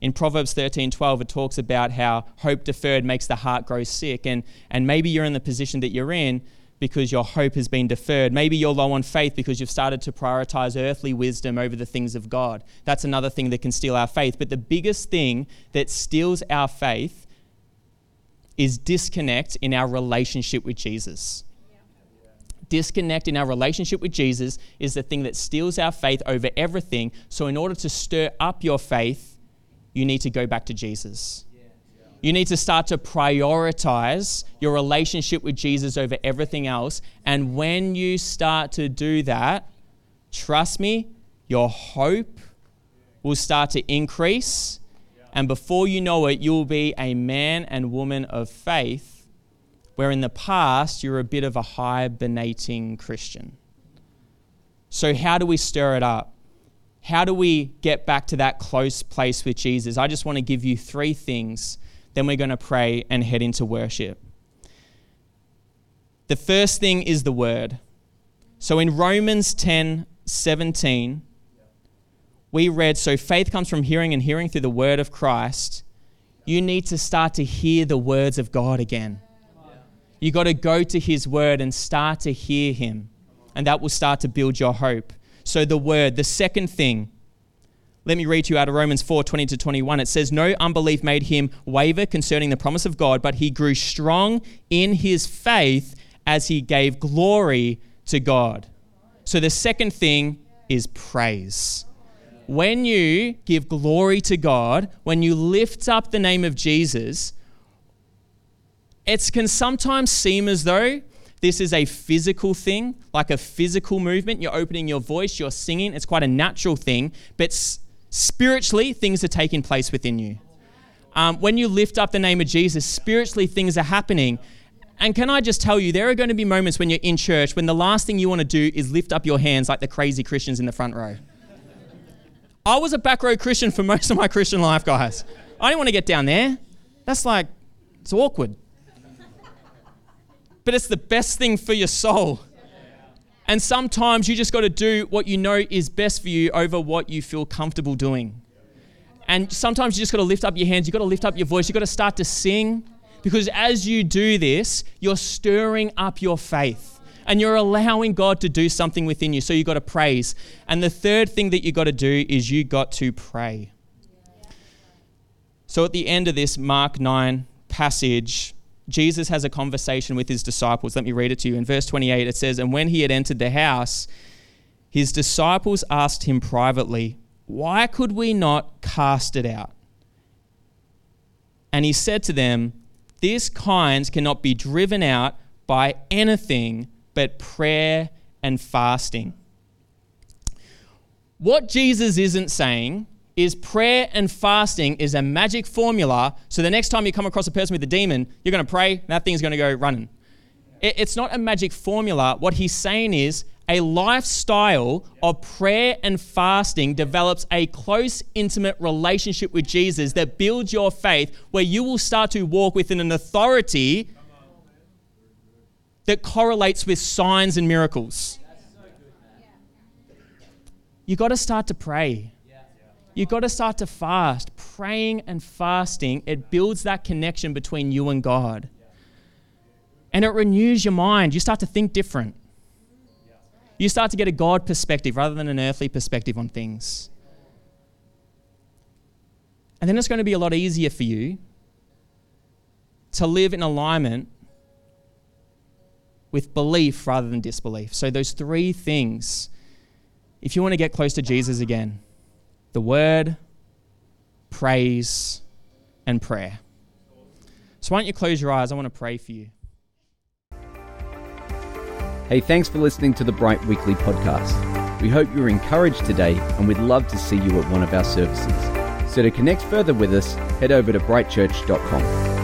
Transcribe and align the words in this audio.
In 0.00 0.12
Proverbs 0.12 0.52
13 0.52 0.92
12, 0.92 1.22
it 1.22 1.28
talks 1.28 1.58
about 1.58 1.90
how 1.90 2.24
hope 2.38 2.62
deferred 2.62 3.04
makes 3.04 3.26
the 3.26 3.36
heart 3.36 3.66
grow 3.66 3.82
sick. 3.82 4.26
And, 4.26 4.44
and 4.70 4.86
maybe 4.86 5.10
you're 5.10 5.24
in 5.24 5.32
the 5.32 5.40
position 5.40 5.80
that 5.80 5.88
you're 5.88 6.12
in 6.12 6.42
because 6.78 7.10
your 7.10 7.24
hope 7.24 7.54
has 7.54 7.68
been 7.68 7.88
deferred. 7.88 8.32
Maybe 8.32 8.56
you're 8.56 8.72
low 8.72 8.92
on 8.92 9.02
faith 9.02 9.34
because 9.34 9.60
you've 9.60 9.70
started 9.70 10.00
to 10.02 10.12
prioritize 10.12 10.80
earthly 10.80 11.12
wisdom 11.12 11.58
over 11.58 11.74
the 11.74 11.86
things 11.86 12.14
of 12.14 12.28
God. 12.28 12.62
That's 12.84 13.04
another 13.04 13.30
thing 13.30 13.50
that 13.50 13.62
can 13.62 13.72
steal 13.72 13.96
our 13.96 14.06
faith. 14.06 14.36
But 14.38 14.48
the 14.48 14.56
biggest 14.56 15.10
thing 15.10 15.46
that 15.72 15.90
steals 15.90 16.42
our 16.50 16.68
faith 16.68 17.26
is 18.56 18.78
disconnect 18.78 19.56
in 19.56 19.74
our 19.74 19.88
relationship 19.88 20.64
with 20.64 20.76
Jesus. 20.76 21.44
Disconnect 22.68 23.28
in 23.28 23.36
our 23.36 23.46
relationship 23.46 24.00
with 24.00 24.12
Jesus 24.12 24.58
is 24.78 24.94
the 24.94 25.02
thing 25.02 25.22
that 25.22 25.34
steals 25.34 25.78
our 25.78 25.92
faith 25.92 26.20
over 26.26 26.50
everything. 26.56 27.12
So, 27.30 27.46
in 27.46 27.56
order 27.56 27.74
to 27.76 27.88
stir 27.88 28.30
up 28.38 28.62
your 28.62 28.78
faith, 28.78 29.38
you 29.94 30.04
need 30.04 30.18
to 30.18 30.30
go 30.30 30.46
back 30.46 30.66
to 30.66 30.74
Jesus. 30.74 31.46
You 32.20 32.32
need 32.32 32.48
to 32.48 32.56
start 32.56 32.88
to 32.88 32.98
prioritize 32.98 34.44
your 34.60 34.72
relationship 34.72 35.42
with 35.42 35.54
Jesus 35.54 35.96
over 35.96 36.16
everything 36.24 36.66
else. 36.66 37.00
And 37.24 37.54
when 37.54 37.94
you 37.94 38.18
start 38.18 38.72
to 38.72 38.88
do 38.88 39.22
that, 39.24 39.70
trust 40.32 40.80
me, 40.80 41.08
your 41.46 41.68
hope 41.68 42.40
will 43.22 43.36
start 43.36 43.70
to 43.70 43.80
increase. 43.92 44.80
And 45.32 45.46
before 45.46 45.86
you 45.86 46.00
know 46.00 46.26
it, 46.26 46.40
you'll 46.40 46.64
be 46.64 46.92
a 46.98 47.14
man 47.14 47.64
and 47.66 47.92
woman 47.92 48.24
of 48.24 48.50
faith, 48.50 49.26
where 49.94 50.10
in 50.10 50.20
the 50.20 50.28
past 50.28 51.04
you're 51.04 51.20
a 51.20 51.24
bit 51.24 51.44
of 51.44 51.54
a 51.54 51.62
hibernating 51.62 52.96
Christian. 52.96 53.56
So, 54.90 55.14
how 55.14 55.38
do 55.38 55.46
we 55.46 55.56
stir 55.56 55.96
it 55.96 56.02
up? 56.02 56.34
How 57.02 57.24
do 57.24 57.32
we 57.32 57.66
get 57.82 58.06
back 58.06 58.26
to 58.28 58.36
that 58.36 58.58
close 58.58 59.02
place 59.02 59.44
with 59.44 59.56
Jesus? 59.56 59.96
I 59.96 60.08
just 60.08 60.24
want 60.24 60.36
to 60.36 60.42
give 60.42 60.64
you 60.64 60.76
three 60.76 61.14
things 61.14 61.78
then 62.18 62.26
we're 62.26 62.36
going 62.36 62.50
to 62.50 62.56
pray 62.56 63.04
and 63.08 63.22
head 63.22 63.42
into 63.42 63.64
worship. 63.64 64.20
The 66.26 66.34
first 66.34 66.80
thing 66.80 67.04
is 67.04 67.22
the 67.22 67.30
word. 67.30 67.78
So 68.58 68.80
in 68.80 68.96
Romans 68.96 69.54
10 69.54 70.04
17, 70.24 71.22
we 72.50 72.68
read, 72.68 72.98
So 72.98 73.16
faith 73.16 73.52
comes 73.52 73.68
from 73.68 73.84
hearing, 73.84 74.12
and 74.12 74.20
hearing 74.22 74.48
through 74.48 74.62
the 74.62 74.68
word 74.68 74.98
of 74.98 75.12
Christ. 75.12 75.84
You 76.44 76.60
need 76.60 76.86
to 76.86 76.98
start 76.98 77.34
to 77.34 77.44
hear 77.44 77.84
the 77.84 77.96
words 77.96 78.36
of 78.36 78.50
God 78.50 78.80
again. 78.80 79.20
You 80.20 80.32
got 80.32 80.44
to 80.44 80.54
go 80.54 80.82
to 80.82 80.98
his 80.98 81.28
word 81.28 81.60
and 81.60 81.72
start 81.72 82.20
to 82.20 82.32
hear 82.32 82.72
him, 82.72 83.10
and 83.54 83.64
that 83.68 83.80
will 83.80 83.88
start 83.88 84.18
to 84.20 84.28
build 84.28 84.58
your 84.58 84.74
hope. 84.74 85.12
So, 85.44 85.64
the 85.64 85.78
word. 85.78 86.16
The 86.16 86.24
second 86.24 86.68
thing 86.68 87.12
let 88.08 88.16
me 88.16 88.24
read 88.24 88.46
to 88.46 88.54
you 88.54 88.58
out 88.58 88.70
of 88.70 88.74
Romans 88.74 89.02
4 89.02 89.22
20 89.22 89.44
to 89.46 89.56
21. 89.58 90.00
It 90.00 90.08
says, 90.08 90.32
No 90.32 90.54
unbelief 90.58 91.04
made 91.04 91.24
him 91.24 91.50
waver 91.66 92.06
concerning 92.06 92.48
the 92.48 92.56
promise 92.56 92.86
of 92.86 92.96
God, 92.96 93.20
but 93.20 93.34
he 93.34 93.50
grew 93.50 93.74
strong 93.74 94.40
in 94.70 94.94
his 94.94 95.26
faith 95.26 95.94
as 96.26 96.48
he 96.48 96.62
gave 96.62 96.98
glory 96.98 97.78
to 98.06 98.18
God. 98.18 98.66
So 99.24 99.40
the 99.40 99.50
second 99.50 99.92
thing 99.92 100.38
is 100.70 100.86
praise. 100.86 101.84
When 102.46 102.86
you 102.86 103.34
give 103.44 103.68
glory 103.68 104.22
to 104.22 104.38
God, 104.38 104.88
when 105.02 105.22
you 105.22 105.34
lift 105.34 105.86
up 105.86 106.10
the 106.10 106.18
name 106.18 106.44
of 106.44 106.54
Jesus, 106.54 107.34
it 109.04 109.30
can 109.34 109.46
sometimes 109.46 110.10
seem 110.10 110.48
as 110.48 110.64
though 110.64 111.02
this 111.42 111.60
is 111.60 111.74
a 111.74 111.84
physical 111.84 112.54
thing, 112.54 112.94
like 113.12 113.30
a 113.30 113.36
physical 113.36 114.00
movement. 114.00 114.40
You're 114.40 114.54
opening 114.54 114.88
your 114.88 115.00
voice, 115.00 115.38
you're 115.38 115.50
singing. 115.50 115.92
It's 115.92 116.06
quite 116.06 116.22
a 116.22 116.28
natural 116.28 116.74
thing, 116.74 117.12
but 117.36 117.52
Spiritually, 118.10 118.92
things 118.92 119.22
are 119.22 119.28
taking 119.28 119.62
place 119.62 119.92
within 119.92 120.18
you. 120.18 120.38
Um, 121.14 121.40
when 121.40 121.58
you 121.58 121.68
lift 121.68 121.98
up 121.98 122.12
the 122.12 122.18
name 122.18 122.40
of 122.40 122.46
Jesus, 122.46 122.86
spiritually, 122.86 123.46
things 123.46 123.76
are 123.76 123.82
happening. 123.82 124.38
And 125.00 125.14
can 125.14 125.30
I 125.30 125.40
just 125.40 125.60
tell 125.60 125.78
you, 125.78 125.92
there 125.92 126.08
are 126.08 126.14
going 126.14 126.28
to 126.28 126.34
be 126.34 126.44
moments 126.44 126.78
when 126.78 126.90
you're 126.90 127.00
in 127.02 127.16
church 127.16 127.54
when 127.56 127.66
the 127.66 127.74
last 127.74 128.06
thing 128.06 128.18
you 128.18 128.28
want 128.28 128.40
to 128.40 128.44
do 128.44 128.70
is 128.74 128.90
lift 128.90 129.12
up 129.12 129.26
your 129.26 129.38
hands 129.38 129.68
like 129.68 129.80
the 129.80 129.88
crazy 129.88 130.22
Christians 130.22 130.60
in 130.60 130.66
the 130.66 130.72
front 130.72 130.94
row. 130.94 131.16
I 132.64 132.78
was 132.78 132.92
a 132.92 132.98
back 132.98 133.22
row 133.22 133.36
Christian 133.36 133.70
for 133.70 133.82
most 133.94 134.10
of 134.10 134.16
my 134.16 134.28
Christian 134.28 134.60
life, 134.60 134.84
guys. 134.84 135.24
I 135.60 135.68
didn't 135.68 135.78
want 135.78 135.88
to 135.88 135.92
get 135.92 136.06
down 136.06 136.26
there. 136.26 136.58
That's 137.04 137.24
like, 137.24 137.46
it's 138.00 138.12
awkward. 138.12 138.56
But 140.64 140.74
it's 140.74 140.86
the 140.86 140.98
best 140.98 141.38
thing 141.38 141.56
for 141.56 141.72
your 141.72 141.88
soul. 141.88 142.40
And 143.48 143.60
sometimes 143.60 144.28
you 144.28 144.36
just 144.36 144.52
got 144.52 144.60
to 144.60 144.68
do 144.68 145.06
what 145.08 145.26
you 145.26 145.38
know 145.38 145.64
is 145.70 145.88
best 145.88 146.20
for 146.20 146.28
you 146.28 146.50
over 146.50 146.78
what 146.78 147.08
you 147.08 147.22
feel 147.22 147.46
comfortable 147.46 147.94
doing. 147.94 148.42
And 149.26 149.50
sometimes 149.50 149.96
you 149.96 150.02
just 150.02 150.12
got 150.12 150.18
to 150.18 150.24
lift 150.24 150.44
up 150.44 150.56
your 150.56 150.66
hands, 150.66 150.86
you 150.86 150.92
got 150.92 150.98
to 150.98 151.04
lift 151.04 151.24
up 151.24 151.36
your 151.36 151.46
voice, 151.46 151.68
you 151.68 151.72
got 151.72 151.80
to 151.80 151.86
start 151.86 152.16
to 152.16 152.24
sing. 152.24 152.88
Because 153.22 153.48
as 153.48 153.88
you 153.88 154.04
do 154.04 154.38
this, 154.38 154.84
you're 155.00 155.16
stirring 155.16 155.90
up 155.96 156.22
your 156.22 156.38
faith 156.38 157.00
and 157.26 157.40
you're 157.40 157.56
allowing 157.56 158.14
God 158.14 158.40
to 158.42 158.48
do 158.48 158.68
something 158.68 159.06
within 159.06 159.32
you. 159.32 159.40
So 159.40 159.52
you 159.52 159.64
got 159.64 159.74
to 159.74 159.80
praise. 159.80 160.34
And 160.66 160.82
the 160.82 160.90
third 160.90 161.28
thing 161.28 161.50
that 161.50 161.64
you 161.64 161.72
got 161.72 161.84
to 161.84 161.92
do 161.92 162.24
is 162.28 162.50
you 162.50 162.64
got 162.64 162.92
to 162.92 163.12
pray. 163.12 163.72
So 165.66 165.84
at 165.84 165.92
the 165.92 166.06
end 166.06 166.28
of 166.28 166.34
this 166.34 166.56
Mark 166.56 167.00
9 167.00 167.46
passage, 167.68 168.54
Jesus 168.88 169.28
has 169.28 169.44
a 169.44 169.50
conversation 169.50 170.16
with 170.16 170.28
his 170.28 170.42
disciples. 170.42 170.96
Let 170.96 171.04
me 171.04 171.12
read 171.12 171.30
it 171.30 171.38
to 171.40 171.48
you. 171.48 171.56
In 171.56 171.64
verse 171.64 171.86
28, 171.86 172.26
it 172.26 172.36
says, 172.36 172.58
And 172.58 172.72
when 172.72 172.88
he 172.88 173.02
had 173.02 173.10
entered 173.10 173.38
the 173.38 173.50
house, 173.50 174.08
his 174.90 175.12
disciples 175.12 175.84
asked 175.90 176.24
him 176.24 176.40
privately, 176.40 177.18
Why 177.46 177.86
could 177.86 178.12
we 178.12 178.32
not 178.32 178.80
cast 178.80 179.36
it 179.36 179.44
out? 179.44 179.70
And 181.72 181.84
he 181.84 181.92
said 181.92 182.22
to 182.24 182.32
them, 182.32 182.72
This 183.20 183.50
kind 183.50 184.10
cannot 184.10 184.42
be 184.42 184.54
driven 184.54 185.02
out 185.02 185.36
by 185.66 185.94
anything 186.10 186.88
but 187.12 187.38
prayer 187.38 188.08
and 188.42 188.60
fasting. 188.60 189.34
What 191.36 191.68
Jesus 191.68 192.16
isn't 192.16 192.50
saying 192.50 193.06
is 193.38 193.54
prayer 193.54 194.08
and 194.12 194.28
fasting 194.28 194.96
is 194.96 195.14
a 195.14 195.22
magic 195.22 195.64
formula. 195.64 196.34
So 196.48 196.60
the 196.60 196.70
next 196.70 196.88
time 196.88 197.06
you 197.06 197.12
come 197.12 197.24
across 197.24 197.46
a 197.46 197.52
person 197.52 197.72
with 197.72 197.82
a 197.84 197.86
demon, 197.86 198.26
you're 198.42 198.50
going 198.50 198.66
to 198.66 198.68
pray, 198.68 198.94
and 198.94 199.06
that 199.06 199.24
thing's 199.24 199.40
going 199.40 199.52
to 199.52 199.56
go 199.56 199.72
running. 199.74 200.08
It's 200.80 201.14
not 201.14 201.32
a 201.32 201.38
magic 201.38 201.72
formula. 201.72 202.36
What 202.40 202.54
he's 202.54 202.74
saying 202.74 203.14
is 203.14 203.44
a 203.68 203.78
lifestyle 203.78 205.06
of 205.22 205.40
prayer 205.40 205.98
and 206.02 206.20
fasting 206.20 206.94
develops 206.94 207.46
a 207.52 207.66
close, 207.66 208.24
intimate 208.34 208.74
relationship 208.80 209.52
with 209.52 209.68
Jesus 209.68 210.14
that 210.14 210.36
builds 210.36 210.72
your 210.72 210.90
faith, 210.90 211.32
where 211.52 211.62
you 211.62 211.84
will 211.84 211.98
start 211.98 212.32
to 212.32 212.42
walk 212.42 212.74
within 212.74 212.98
an 212.98 213.12
authority 213.12 214.10
that 216.06 216.22
correlates 216.22 216.86
with 216.86 216.98
signs 216.98 217.56
and 217.56 217.68
miracles. 217.68 218.40
You've 221.06 221.20
got 221.20 221.28
to 221.28 221.36
start 221.36 221.68
to 221.68 221.74
pray 221.74 222.34
you've 223.18 223.28
got 223.28 223.40
to 223.40 223.48
start 223.48 223.78
to 223.78 223.86
fast. 223.86 224.54
Praying 224.76 225.22
and 225.26 225.42
fasting, 225.42 226.22
it 226.24 226.50
builds 226.50 226.84
that 226.84 227.02
connection 227.02 227.52
between 227.52 227.90
you 227.90 228.10
and 228.10 228.22
God. 228.22 228.68
And 230.12 230.24
it 230.24 230.28
renews 230.28 230.84
your 230.84 230.92
mind. 230.92 231.34
You 231.34 231.40
start 231.40 231.58
to 231.60 231.66
think 231.66 231.92
different. 231.92 232.36
You 233.76 233.88
start 233.88 234.12
to 234.12 234.16
get 234.16 234.28
a 234.28 234.32
God 234.32 234.66
perspective 234.66 235.16
rather 235.16 235.34
than 235.34 235.48
an 235.48 235.58
earthly 235.58 235.88
perspective 235.88 236.38
on 236.38 236.48
things. 236.48 237.10
And 239.80 239.88
then 239.88 239.98
it's 239.98 240.06
going 240.06 240.18
to 240.18 240.24
be 240.24 240.32
a 240.32 240.38
lot 240.38 240.54
easier 240.54 240.90
for 240.90 241.02
you 241.02 241.38
to 243.12 243.26
live 243.26 243.52
in 243.52 243.62
alignment 243.62 244.28
with 246.30 246.54
belief 246.54 247.04
rather 247.04 247.28
than 247.28 247.40
disbelief. 247.40 247.92
So, 247.94 248.10
those 248.10 248.30
three 248.32 248.72
things, 248.72 249.50
if 250.40 250.54
you 250.54 250.62
want 250.62 250.72
to 250.72 250.76
get 250.76 250.92
close 250.92 251.14
to 251.14 251.22
Jesus 251.22 251.60
again, 251.60 252.00
the 252.72 252.80
word, 252.80 253.36
praise, 254.50 255.42
and 256.06 256.20
prayer. 256.20 256.60
So, 257.80 257.94
why 257.94 258.00
don't 258.00 258.06
you 258.06 258.12
close 258.12 258.40
your 258.40 258.52
eyes? 258.52 258.72
I 258.72 258.74
want 258.74 258.86
to 258.86 258.90
pray 258.90 259.18
for 259.18 259.32
you. 259.32 259.48
Hey, 262.28 262.40
thanks 262.40 262.68
for 262.68 262.78
listening 262.78 263.14
to 263.14 263.24
the 263.24 263.32
Bright 263.32 263.64
Weekly 263.64 263.94
podcast. 263.94 265.00
We 265.00 265.08
hope 265.08 265.28
you're 265.34 265.48
encouraged 265.48 266.04
today 266.04 266.36
and 266.58 266.68
we'd 266.68 266.78
love 266.78 267.06
to 267.08 267.16
see 267.16 267.36
you 267.36 267.60
at 267.60 267.70
one 267.70 267.82
of 267.82 267.94
our 267.94 268.04
services. 268.04 268.52
So, 269.12 269.22
to 269.22 269.30
connect 269.30 269.62
further 269.62 269.94
with 269.94 270.12
us, 270.12 270.34
head 270.60 270.72
over 270.72 270.92
to 270.92 271.00
brightchurch.com. 271.00 272.37